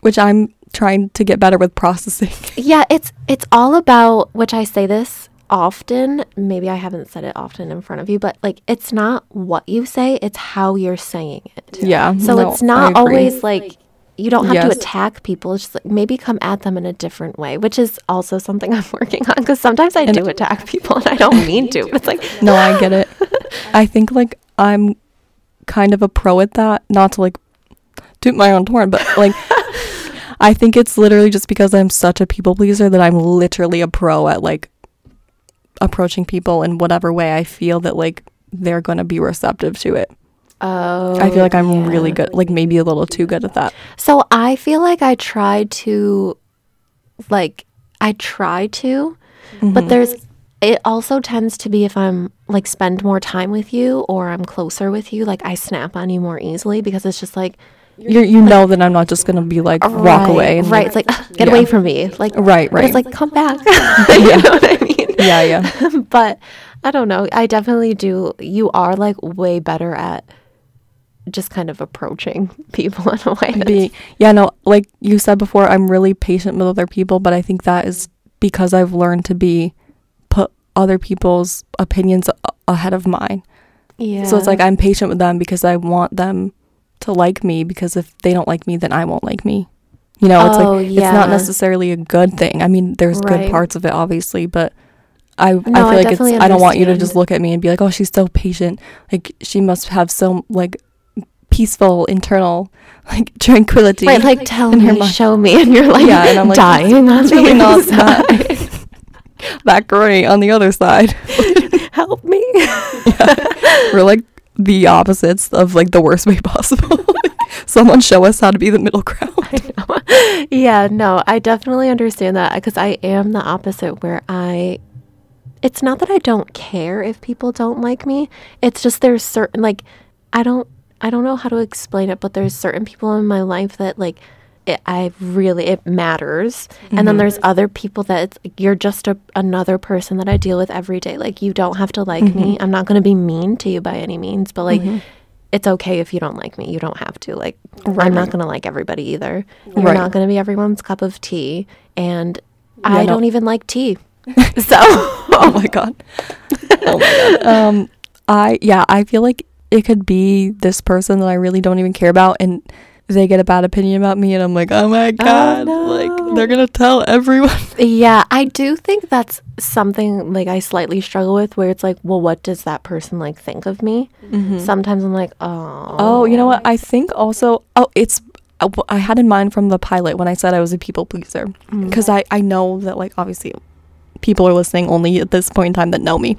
[0.00, 4.34] which i'm trying to get better with processing yeah, it's it's all about.
[4.34, 5.21] Which I say this
[5.52, 6.24] often.
[6.36, 9.68] Maybe I haven't said it often in front of you, but like, it's not what
[9.68, 11.78] you say; it's how you're saying it.
[11.80, 13.76] yeah So no, it's not always like
[14.16, 15.54] you don't have to attack people.
[15.54, 18.72] It's just like maybe come at them in a different way, which is also something
[18.78, 21.84] I'm working on because sometimes I do attack people and I don't mean to.
[21.84, 23.08] But it's like, no i get it
[23.74, 24.96] i think like i'm
[25.66, 27.36] kind of a pro at that not to like
[28.20, 29.34] toot my own horn but like
[30.40, 33.88] i think it's literally just because i'm such a people pleaser that i'm literally a
[33.88, 34.70] pro at like
[35.82, 39.94] approaching people in whatever way i feel that like they're going to be receptive to
[39.94, 40.10] it
[40.60, 43.74] oh, i feel like i'm really good like maybe a little too good at that
[43.96, 46.36] So I feel like I try to,
[47.30, 47.66] like,
[48.00, 49.16] I try to,
[49.60, 49.72] Mm-hmm.
[49.74, 50.14] but there's.
[50.62, 54.44] It also tends to be if I'm like spend more time with you or I'm
[54.44, 57.58] closer with you, like I snap on you more easily because it's just like
[57.98, 60.86] you you know that i'm not just going to be like walk away and right.
[60.86, 61.52] It's like get Yeah.
[61.52, 63.58] away from me, like right right it's like come back.
[64.08, 65.01] you know what I mean?
[65.18, 66.38] Yeah yeah but
[66.84, 67.28] I don't know.
[67.32, 68.32] I definitely do.
[68.40, 70.24] You are like way better at
[71.30, 73.52] just kind of approaching people in a way.
[73.52, 77.32] That's, be yeah no like you said before i'm really patient with other people but
[77.32, 78.08] i think that is
[78.40, 79.72] because i've learned to be
[80.30, 83.44] put other people's opinions a- ahead of mine
[83.98, 84.24] yeah.
[84.24, 86.52] so it's like i'm patient with them because i want them
[86.98, 89.68] to like me because if they don't like me then i won't like me
[90.18, 93.42] you know it's Oh, like it's not necessarily a good thing i mean there's Right.
[93.42, 94.72] good parts of it obviously but
[95.38, 97.52] I, I feel I like it's I don't want you to just look at me
[97.52, 98.80] and be like, oh, she's so patient.
[99.10, 100.76] Like she must have some like
[101.50, 102.70] peaceful internal
[103.12, 104.06] like tranquility.
[104.06, 105.12] right, like tell in her me, mind.
[105.12, 108.86] show me, and you're like, Yeah, and I'm like, dying on the really not that
[109.64, 111.10] that great on the other side.
[111.92, 112.42] Help me.
[113.92, 114.20] We're like
[114.56, 117.04] the opposites of like the worst way possible.
[117.66, 120.48] Someone show us how to be the middle ground.
[120.50, 124.78] yeah, no, I definitely understand that because I am the opposite where I
[125.62, 128.28] it's not that I don't care if people don't like me.
[128.60, 129.82] It's just there's certain like
[130.32, 130.68] I don't
[131.00, 133.98] I don't know how to explain it, but there's certain people in my life that
[133.98, 134.18] like
[134.66, 137.18] it, I really it matters, and then mm-hmm.
[137.18, 141.00] there's other people that it's, you're just a, another person that I deal with every
[141.00, 141.18] day.
[141.18, 142.30] Like you don't have to like me.
[142.30, 142.62] Mm-hmm.
[142.62, 144.98] I'm not going to be mean to you by any means, but like mm-hmm.
[145.50, 146.70] it's okay if you don't like me.
[146.72, 147.34] You don't have to.
[147.34, 149.44] Like I'm not going to like everybody either.
[149.66, 149.94] You're Right.
[149.94, 152.38] not going to be everyone's cup of tea, and
[152.78, 153.14] Yeah, I no.
[153.14, 153.98] don't even like tea.
[154.58, 155.94] so oh my god.
[156.82, 157.46] Oh my god.
[157.46, 157.90] Um
[158.28, 161.92] I yeah, I feel like it could be this person that I really don't even
[161.92, 162.62] care about and
[163.08, 165.84] they get a bad opinion about me and I'm like, "Oh my god." no.
[165.84, 167.50] Like they're going to tell everyone.
[167.78, 172.20] Yeah, I do think that's something like I slightly struggle with where it's like, well,
[172.20, 174.08] what does that person like think of me?
[174.58, 175.96] Sometimes I'm like, oh.
[175.98, 176.62] Oh, you know what?
[176.64, 178.20] I think also oh, it's
[178.60, 181.06] uh, I had in mind from the pilot when I said I was a people
[181.06, 183.52] pleaser because I I know that like obviously
[184.22, 186.36] people are listening only at this point in time that know me.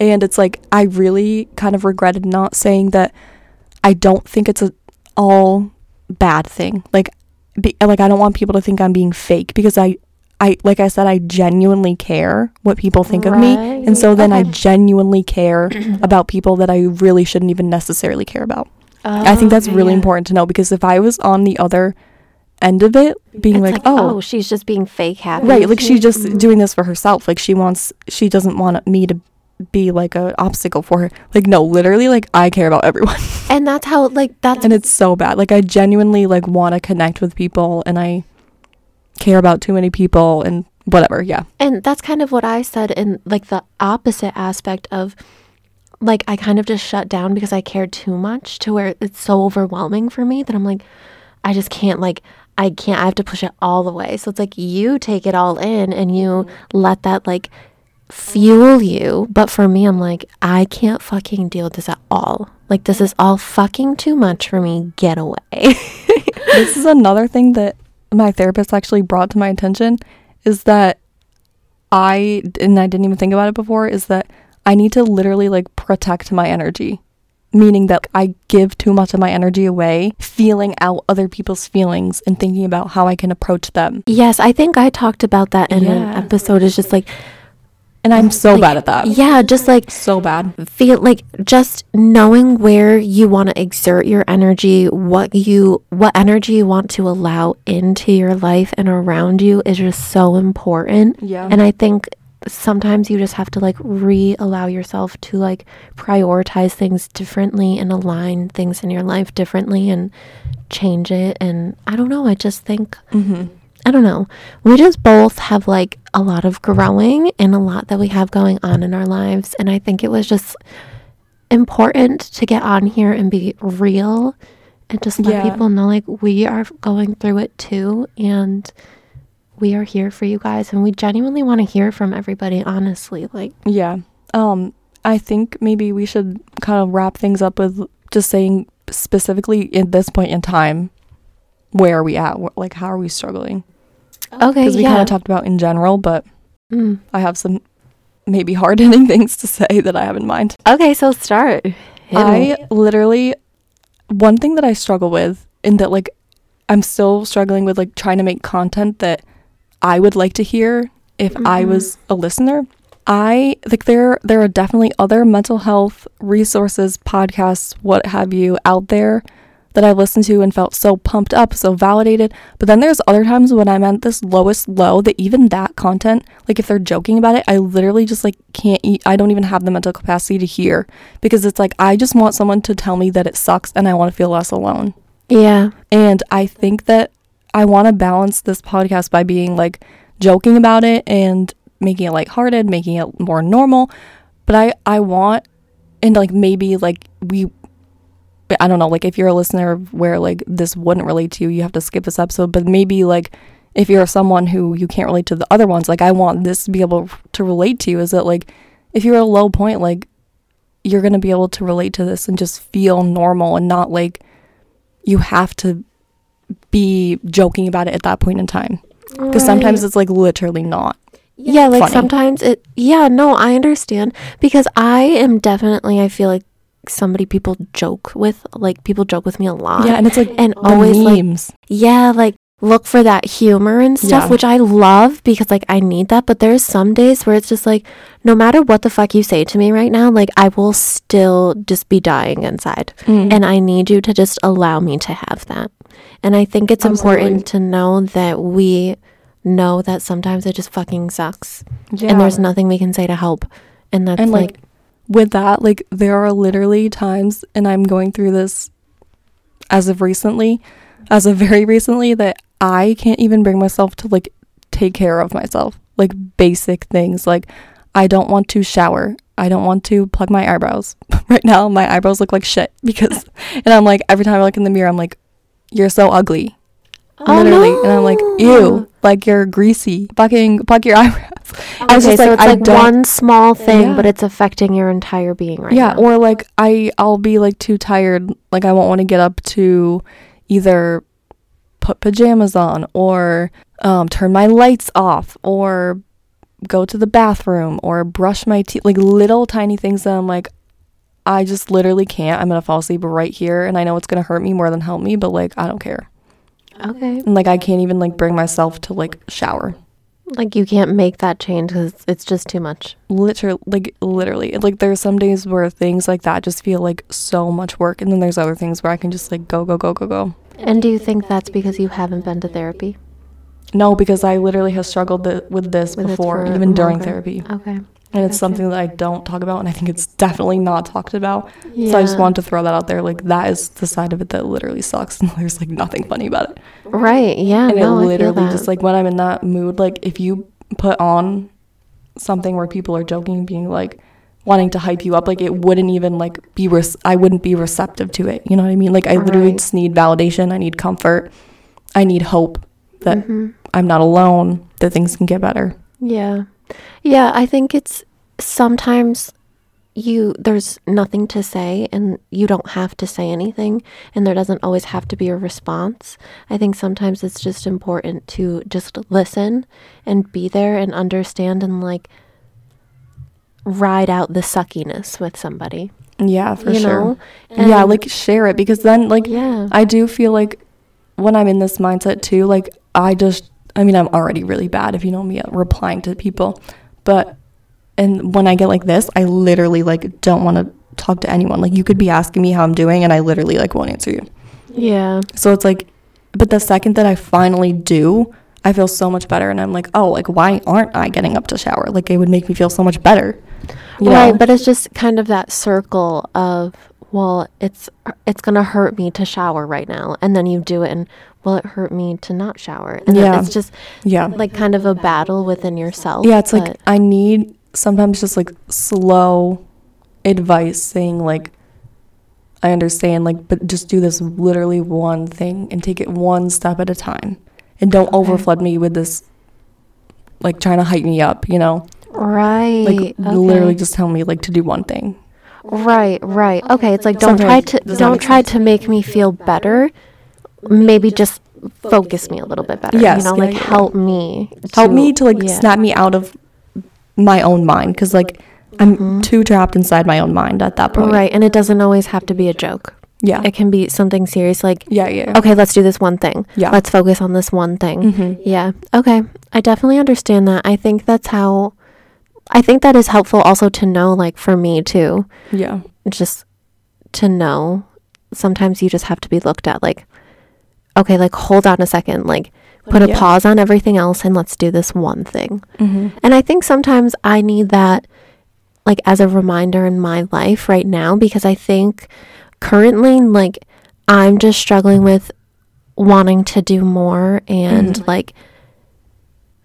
[0.00, 3.14] And it's like I really kind of regretted not saying that
[3.82, 4.72] I don't think it's a
[5.16, 5.70] all
[6.08, 6.82] bad thing.
[6.92, 7.10] Like
[7.60, 9.96] be, like I don't want people to think I'm being fake because I
[10.40, 13.54] I like I said I genuinely care what people think of me.
[13.54, 15.70] And so then I genuinely care
[16.02, 18.68] about people that I really shouldn't even necessarily care about.
[19.04, 19.98] I think that's oh, really yeah.
[19.98, 21.94] important to know because if I was on the other
[22.64, 24.16] end of it being It's like, oh.
[24.16, 25.46] oh, she's just being fake happy.
[25.46, 26.38] right, like she's just mm-hmm.
[26.38, 27.28] doing this for herself.
[27.28, 29.20] Like she wants, she doesn't want me to
[29.72, 31.10] be like a obstacle for her.
[31.34, 33.16] Like no, literally, like I care about everyone,
[33.50, 35.38] And that's how, like, that's and it's so bad.
[35.38, 38.24] Like I genuinely like want to connect with people, and I
[39.18, 41.22] care about too many people, and whatever.
[41.22, 45.14] Yeah, And that's kind of what I said in like the opposite aspect of
[46.00, 49.20] like I kind of just shut down because I cared too much to where it's
[49.20, 50.82] so overwhelming for me that I'm like
[51.44, 52.22] I just can't like
[52.56, 54.16] I can't I have to push it all the way.
[54.16, 56.76] So it's like you take it all in and you mm-hmm.
[56.76, 57.50] let that like
[58.10, 59.26] fuel you.
[59.30, 62.50] But for me I'm like I can't fucking deal with this at all.
[62.68, 64.92] Like this is all fucking too much for me.
[64.96, 65.38] Get away.
[65.52, 67.76] this is another thing that
[68.12, 69.98] my therapist actually brought to my attention
[70.44, 70.98] is that
[71.90, 74.30] I and I didn't even think about it before is that
[74.66, 77.00] I need to literally like protect my energy.
[77.54, 82.20] Meaning that I give too much of my energy away, feeling out other people's feelings
[82.26, 84.02] and thinking about how I can approach them.
[84.06, 86.62] Yes, I think I talked about that in an episode.
[86.62, 87.08] Is just like
[88.04, 89.06] And I'm so bad at that.
[89.06, 90.68] Yeah, just like So bad.
[90.68, 96.54] feel like just knowing where you want to exert your energy, what you what energy
[96.54, 101.22] you want to allow into your life and around you is just so important.
[101.22, 101.48] Yeah.
[101.50, 102.08] And I think
[102.46, 105.64] sometimes you just have to like re-allow yourself to like
[105.96, 110.10] prioritize things differently and align things in your life differently and
[110.70, 113.44] change it and I don't know, I just think Mm-hmm.
[113.86, 114.26] I don't know.
[114.62, 118.30] We just both have like a lot of growing and a lot that we have
[118.30, 119.54] going on in our lives.
[119.58, 120.56] And I think it was just
[121.50, 124.34] important to get on here and be real
[124.90, 125.50] and just let Yeah.
[125.50, 128.06] people know like we are going through it too.
[128.16, 128.70] And
[129.60, 130.72] we are here for you guys.
[130.72, 133.28] And we genuinely want to hear from everybody, honestly.
[133.32, 133.98] Like, Yeah.
[134.32, 139.74] Um, I think maybe we should kind of wrap things up with just saying specifically
[139.76, 140.90] at this point in time,
[141.70, 142.56] where are we at?
[142.56, 143.64] Like, how are we struggling?
[144.32, 144.90] okay, Because we yeah.
[144.90, 146.24] kind of talked about in general, but
[146.72, 146.98] Mm.
[147.12, 147.60] I have some
[148.26, 150.56] maybe hard hitting things to say that I have in mind.
[150.66, 151.64] Okay, so start.
[151.66, 151.74] Hit
[152.12, 152.54] me.
[152.54, 153.34] I literally,
[154.08, 156.08] one thing that I struggle with, in that like,
[156.70, 159.22] I'm still struggling with like trying to make content that
[159.84, 161.68] I would like to hear if I Mhm.
[161.68, 162.66] was a listener.
[163.06, 168.88] I think there there are definitely other mental health resources, podcasts, what have you, out
[168.88, 169.22] there
[169.74, 172.32] that I listened to and felt so pumped up, so validated.
[172.58, 176.24] But then there's other times when I'm at this lowest low that even that content,
[176.48, 179.02] like if they're joking about it, I literally just like can't eat.
[179.04, 180.86] I don't even have the mental capacity to hear
[181.20, 183.94] because it's like I just want someone to tell me that it sucks and I
[183.94, 184.94] want to feel less alone.
[185.28, 185.70] yeah.
[185.90, 187.10] And I think that
[187.54, 189.84] I want to balance this podcast by being like
[190.18, 193.90] joking about it and making it lighthearted, making it more normal.
[194.44, 195.46] But I I want
[196.02, 197.46] and like maybe like we
[198.60, 201.50] I don't know, like if you're a listener where like this wouldn't relate to you,
[201.50, 203.34] you have to skip this episode, but maybe like
[203.74, 206.64] if you're someone who you can't relate to the other ones, like I want this
[206.64, 208.52] to be able to relate to you is that like
[208.92, 210.08] if you're at a low point, like
[210.84, 213.90] you're going to be able to relate to this and just feel normal and not
[213.90, 214.22] like
[215.04, 215.84] you have to
[216.70, 218.80] be joking about it at that point in time
[219.16, 220.96] because sometimes it's like literally not
[221.36, 221.92] yeah like funny.
[221.92, 226.42] sometimes it yeah no i understand because i am definitely i feel like
[226.88, 230.30] somebody people joke with like people joke with me a lot yeah and it's like
[230.38, 231.24] and always like
[231.68, 234.28] yeah like look for that humor and stuff Yeah.
[234.28, 237.66] which i love because like i need that but there's some days where it's just
[237.66, 237.84] like
[238.22, 241.54] no matter what the fuck you say to me right now like i will still
[241.66, 243.32] just be dying inside Mm.
[243.32, 245.70] and I need you to just allow me to have that.
[246.22, 247.22] And I think it's Absolutely.
[247.22, 248.96] important to know that we
[249.42, 252.08] know that sometimes it just fucking sucks yeah.
[252.08, 253.44] and there's nothing we can say to help.
[253.92, 254.60] And that's and like, like
[255.08, 258.70] with that like there are literally times and i'm going through this
[259.70, 260.60] as of recently
[261.10, 264.32] as of very recently that i can't even bring myself to like
[264.70, 267.46] take care of myself like basic things like
[267.94, 270.96] i don't want to shower i don't want to plug my eyebrows
[271.28, 274.56] right now my eyebrows look like shit because and i'm like every time i look
[274.56, 275.18] in the mirror i'm like
[275.70, 276.56] you're so ugly
[277.18, 281.30] Oh, literally and i'm like ew like you're greasy fucking plug your eyebrows
[281.80, 283.94] I was okay, just so like, it's like one small thing, Yeah.
[283.96, 285.98] but it's affecting your entire being right yeah now.
[286.00, 289.40] or like i i'll be like too tired like i won't want to get up
[289.42, 290.02] to
[290.48, 291.04] either
[291.80, 293.50] put pajamas on or
[293.82, 296.00] um, turn my lights off or
[296.66, 300.48] go to the bathroom or brush my teeth like little tiny things that i'm like
[301.26, 304.22] i just literally can't i'm gonna fall asleep right here and i know it's gonna
[304.22, 306.08] hurt me more than help me but like i don't care
[306.86, 307.18] okay.
[307.20, 309.74] and like i can't even like bring myself to like shower
[310.36, 312.96] Like you can't make that change because it's just too much.
[313.08, 317.50] literally like literally like there's some days where things like that just feel like so
[317.52, 319.92] much work and then there's other things where i can just like go go go
[319.92, 322.96] go go And do you think that's because you haven't been to therapy?
[323.72, 327.78] no because i literally have struggled th- with this With before even during therapy Okay.
[328.14, 328.38] And it's Okay.
[328.38, 331.90] something that i don't talk about and i think it's definitely not talked about Yeah.
[331.92, 334.20] so i just wanted to throw that out there like that is the side of
[334.22, 337.36] it that literally sucks and there's like nothing funny about it Right.
[337.38, 337.68] Yeah.
[337.68, 340.46] and no, it literally just like when i'm in that mood like if you
[340.78, 341.50] put on
[342.16, 344.00] something where people are joking being like
[344.44, 347.54] wanting to hype you up like it wouldn't even like be res- i wouldn't be
[347.54, 349.58] receptive to it you know what i mean like i literally Right.
[349.58, 351.32] just need validation i need comfort
[351.94, 352.58] i need hope
[353.00, 353.54] that Mhm.
[353.72, 356.44] i'm not alone that things can get better Yeah.
[357.02, 358.04] Yeah, I think it's
[358.38, 359.32] sometimes
[359.96, 363.80] you there's nothing to say and you don't have to say anything
[364.12, 366.18] and there doesn't always have to be a response.
[366.50, 369.66] I think sometimes it's just important to just listen
[370.04, 372.08] and be there and understand and like
[373.64, 375.90] ride out the suckiness with somebody.
[376.18, 377.16] yeah for you sure
[377.50, 379.68] yeah like share it because then like yeah.
[379.72, 380.64] I do feel like
[381.16, 384.94] when I'm in this mindset too, like I just, I mean, I'm already really bad
[384.94, 386.60] if you know me at replying to people,
[387.04, 387.36] but
[387.96, 391.60] And when I get like this, I literally like don't want to talk to anyone.
[391.60, 394.10] Like you could be asking me how I'm doing and I literally like won't answer
[394.10, 394.26] you.
[394.72, 395.20] Yeah.
[395.36, 395.86] So it's like
[396.32, 399.88] but the second that I finally do, I feel so much better and I'm like,
[399.94, 401.86] "Oh, like why aren't I getting up to shower?
[401.90, 403.38] Like it would make me feel so much better."
[404.00, 404.38] You right, know?
[404.38, 406.74] but it's just kind of that circle of
[407.12, 407.88] well, it's
[408.26, 411.08] it's gonna hurt me to shower right now, and then you do it, and
[411.44, 413.38] well, it hurt me to not shower, and Yeah.
[413.40, 413.72] it's just
[414.04, 414.26] yeah.
[414.26, 416.26] like kind of a battle within yourself.
[416.26, 419.64] Yeah, it's like I need sometimes just like slow
[420.24, 421.50] advice saying like
[422.62, 426.80] I understand like but just do this literally one thing and take it one step
[426.80, 427.36] at a time.
[427.80, 428.16] And don't Okay.
[428.32, 429.22] overflood me with this
[430.40, 431.86] like trying to hype me up, you know?
[432.10, 433.14] right, Like okay.
[433.18, 435.16] literally just tell me like to do one thing.
[435.64, 436.62] right, right.
[436.70, 439.90] Okay, it's like don't Something try to don't try to make me feel better.
[440.70, 441.40] Maybe just
[441.80, 442.98] focus me a little bit better.
[442.98, 443.64] Yes, you know, yeah, like yeah.
[443.64, 444.50] help me.
[444.74, 445.58] Help me to like yeah.
[445.58, 446.36] snap me out of
[447.16, 448.40] my own mind cuz like
[448.80, 449.22] I'm Mhm.
[449.22, 451.12] too trapped inside my own mind at that point.
[451.12, 452.94] Right, and it doesn't always have to be a joke.
[453.22, 453.40] Yeah.
[453.44, 455.32] It can be something serious like Yeah, yeah.
[455.38, 456.44] okay, let's do this one thing.
[456.56, 456.70] Yeah.
[456.70, 458.12] Let's focus on this one thing.
[458.12, 458.38] Mhm.
[458.44, 458.72] Yeah.
[458.92, 459.22] Okay.
[459.52, 460.62] I definitely understand that.
[460.64, 461.72] I think that's how
[462.50, 465.24] I think that is helpful also to know like for me too.
[465.52, 465.80] Yeah.
[466.08, 466.44] Just
[467.12, 467.84] to know
[468.34, 470.04] sometimes you just have to be looked at like
[470.96, 472.50] okay, like hold on a second, like
[472.88, 473.18] put a Yeah.
[473.18, 475.62] pause on everything else and let's do this one thing.
[475.78, 476.12] Mhm.
[476.22, 478.06] And I think sometimes I need that
[478.86, 482.06] like as a reminder in my life right now because I think
[482.60, 483.64] currently like
[484.06, 485.30] I'm just struggling with
[485.96, 488.06] wanting to do more and Mhm.
[488.06, 488.34] like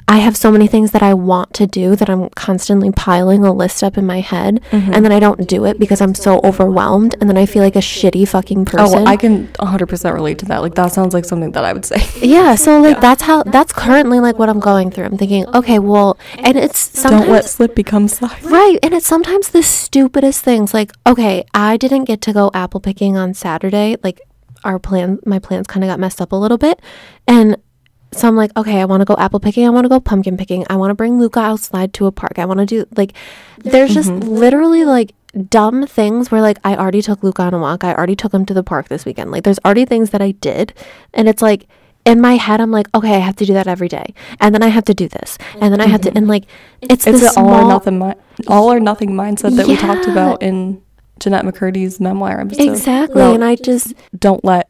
[0.10, 3.54] I have so many things that I want to do that I'm constantly piling a
[3.54, 4.90] list up in my head Mhm.
[4.96, 7.76] and then I don't do it because I'm so overwhelmed and then I feel like
[7.76, 9.00] a shitty fucking person.
[9.00, 10.64] Oh, I can 100% relate to that.
[10.64, 12.02] Like that sounds like something that I would say.
[12.26, 13.00] yeah, so like Yeah.
[13.02, 15.06] that's how that's currently like what I'm going through.
[15.06, 18.44] I'm thinking, okay, well, and it's sometimes Don't let slip become slide.
[18.44, 18.80] Right.
[18.82, 20.74] And it's sometimes the stupidest things.
[20.74, 23.96] Like, okay, I didn't get to go apple picking on Saturday.
[24.04, 24.22] Like,
[24.64, 26.82] our plan, my plans kind of got messed up a little bit.
[27.28, 27.58] And
[28.12, 29.66] so I'm like, okay, I want to go apple picking.
[29.66, 30.66] I want to go pumpkin picking.
[30.70, 32.40] I want to bring Luca outside to a park.
[32.40, 33.14] I want to do, like,
[33.60, 34.28] there's just mm-hmm.
[34.28, 35.14] literally like
[35.50, 37.84] dumb things where, like, I already took Luca on a walk.
[37.84, 39.32] I already took him to the park this weekend.
[39.32, 40.74] Like, there's already things that I did.
[41.14, 41.68] And it's like,
[42.06, 44.64] in my head, I'm like, okay, I have to do that every day, and then
[44.64, 46.88] I have to do this, and then I have to, and like, mm-hmm.
[46.90, 48.14] it's, It's the an all or nothing mi-
[48.48, 50.82] all or nothing mindset that we talked about in
[51.20, 52.70] Jennette McCurdy's memoir episode.
[52.70, 53.22] Exactly.
[53.22, 54.70] About And I just, don't let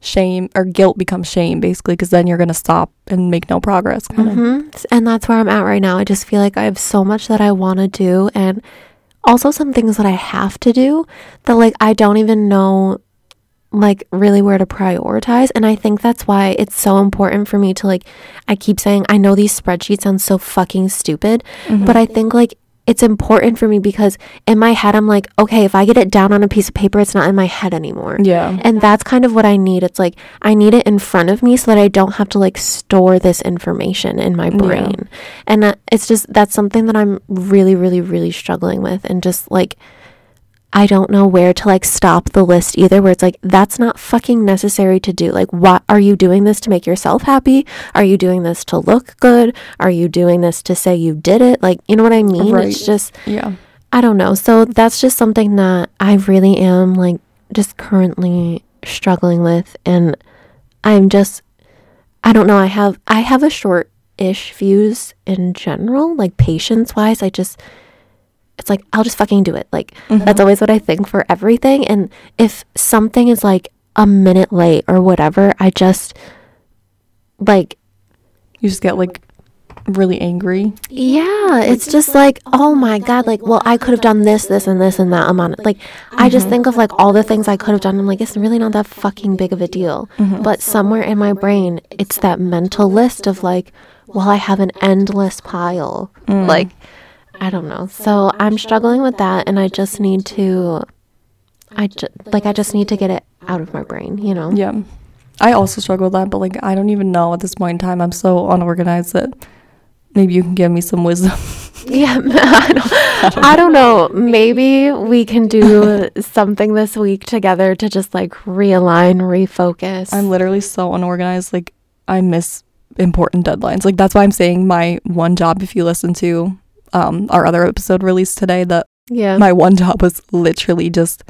[0.00, 3.60] shame or guilt becomes shame basically because then you're going to stop and make no
[3.60, 4.08] progress.
[4.08, 4.34] kind of.
[4.34, 4.86] Mhm.
[4.90, 5.98] and that's where I'm at right now.
[5.98, 8.62] I just feel like I have so much that I want to do, and
[9.24, 11.04] also some things that I have to do
[11.44, 12.98] that, like, I don't even know,
[13.72, 15.50] like, really where to prioritize.
[15.54, 18.04] And I think that's why it's so important for me to, like,
[18.48, 21.84] I keep saying, I know these spreadsheets sound so fucking stupid, Mm-hmm.
[21.84, 22.54] but I think, like,
[22.86, 26.10] it's important for me because in my head, I'm like, okay, if I get it
[26.10, 28.18] down on a piece of paper, it's not in my head anymore.
[28.20, 28.58] Yeah.
[28.62, 29.82] And that's kind of what I need.
[29.82, 32.38] It's like I need it in front of me so that I don't have to
[32.38, 34.56] like store this information in my Yeah.
[34.56, 35.08] brain.
[35.46, 39.50] And uh, it's just that's something that I'm really really really struggling with and just
[39.50, 39.76] like
[40.72, 43.98] I don't know where to like stop the list either where it's like that's not
[43.98, 45.32] fucking necessary to do.
[45.32, 47.66] Like what are you doing this to make yourself happy?
[47.94, 49.56] Are you doing this to look good?
[49.80, 51.62] Are you doing this to say you did it?
[51.62, 52.52] Like, you know what I mean?
[52.52, 52.68] Right.
[52.68, 53.54] It's just Yeah.
[53.92, 54.34] I don't know.
[54.34, 57.20] So that's just something that I really am like
[57.52, 60.16] just currently struggling with and
[60.84, 61.42] I'm just
[62.22, 67.22] I don't know, I have I have a short-ish fuse in general, like patience-wise.
[67.22, 67.60] I just
[68.60, 69.66] it's like I'll just fucking do it.
[69.72, 70.24] Like mm-hmm.
[70.24, 72.08] that's always what I think for everything and
[72.38, 76.16] if something is like a minute late or whatever, I just
[77.40, 77.76] like
[78.60, 79.20] You just get like
[79.88, 80.72] really angry.
[80.88, 84.46] Yeah, it's just like, oh, oh my God, like, well, I could have done this,
[84.46, 85.64] this, and this, and that amount.
[85.64, 85.78] Like,
[86.12, 86.50] I just mm-hmm.
[86.50, 87.98] think of like all the things I could have done.
[87.98, 90.08] I'm like, it's really not that fucking big of a deal.
[90.18, 90.42] Mm-hmm.
[90.42, 93.72] But somewhere in my brain, it's that mental list of like,
[94.06, 96.12] well, I have an endless pile.
[96.26, 96.46] Mm.
[96.46, 96.68] Like,
[97.40, 97.86] I don't know.
[97.86, 100.82] So I'm struggling with that, and I just need to,
[101.72, 104.50] I just, like, I just need to get it out of my brain, you know?
[104.52, 104.82] Yeah.
[105.40, 107.86] I also struggle with that, but like I don't even know at this point in
[107.86, 108.00] time.
[108.00, 109.32] I'm so unorganized that
[110.14, 111.32] maybe you can give me some wisdom.
[111.86, 114.10] Yeah, I don't, I don't know.
[114.10, 120.12] Maybe we can do something this week together to just like realign, refocus.
[120.12, 121.54] I'm literally so unorganized.
[121.54, 121.72] Like
[122.06, 122.64] I miss
[122.98, 123.86] important deadlines.
[123.86, 125.62] Like that's why I'm saying my one job.
[125.62, 126.58] If you listen to
[126.92, 129.38] um our other episode released today, that yeah.
[129.38, 131.24] my one job was literally just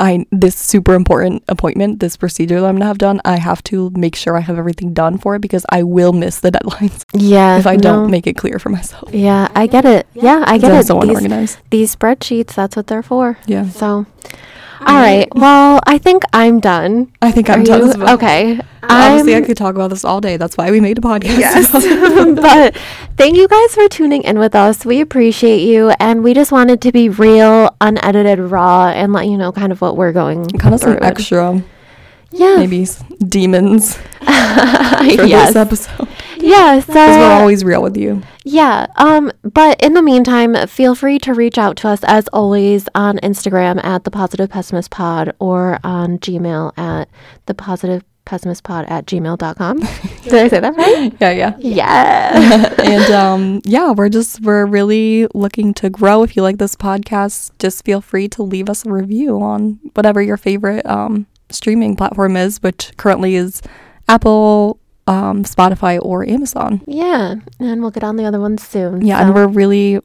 [0.00, 3.90] I this super important appointment, this procedure that I'm gonna have done, I have to
[3.90, 7.58] make sure I have everything done for it because I will miss the deadlines Yeah.
[7.58, 7.82] if I no.
[7.82, 9.10] don't make it clear for myself.
[9.14, 10.06] Yeah, I get it.
[10.14, 10.86] Yeah, I get it.
[10.86, 13.38] so These, these spreadsheets, that's what they're for.
[13.46, 13.68] Yeah.
[13.68, 14.06] So,
[14.86, 15.28] all right.
[15.34, 17.12] Um, well, I think I'm done.
[17.22, 17.90] I think I'm Are done you?
[17.90, 18.14] as well.
[18.14, 18.60] Okay.
[18.84, 20.36] Obviously, I I'm- could talk about this all day.
[20.36, 21.38] That's why we made a podcast.
[21.38, 21.70] Yes.
[22.36, 22.76] but
[23.16, 24.84] thank you guys for tuning in with us.
[24.84, 25.90] We appreciate you.
[26.00, 29.80] And we just wanted to be real, unedited, raw, and let you know kind of
[29.80, 31.62] what we're going kind of some extra,
[32.32, 32.56] Yeah.
[32.58, 32.86] maybe
[33.26, 35.48] demons for yes.
[35.48, 36.08] this episode.
[36.42, 36.80] Yeah.
[36.80, 38.22] So, we're always real with you.
[38.44, 38.86] yeah.
[38.96, 43.18] Um, but in the meantime, feel free to reach out to us as always on
[43.18, 47.08] Instagram at the Positive Pessimist Pod or on Gmail at
[47.46, 49.78] the Positive Pessimist Pod at gmail.com.
[50.22, 51.12] Did I say that right?
[51.20, 51.56] Yeah, yeah.
[51.58, 52.74] Yeah.
[52.82, 56.22] and um, yeah, we're just we're really looking to grow.
[56.22, 60.22] If you like this podcast, just feel free to leave us a review on whatever
[60.22, 63.60] your favorite um, streaming platform is, which currently is
[64.08, 66.82] Apple, um, Spotify, or Amazon.
[66.86, 67.36] yeah.
[67.58, 69.04] And we'll get on the other ones soon.
[69.04, 69.24] Yeah, so.
[69.26, 70.00] and we're really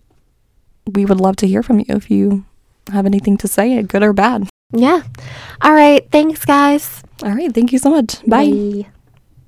[0.92, 2.46] we would love to hear from you if you
[2.92, 4.48] have anything to say, good or bad.
[4.72, 5.02] Yeah.
[5.62, 6.10] All right.
[6.12, 7.04] Thanks, guys.
[7.24, 8.22] All right, thank you so much.
[8.26, 8.52] Bye.
[8.52, 8.88] Bye.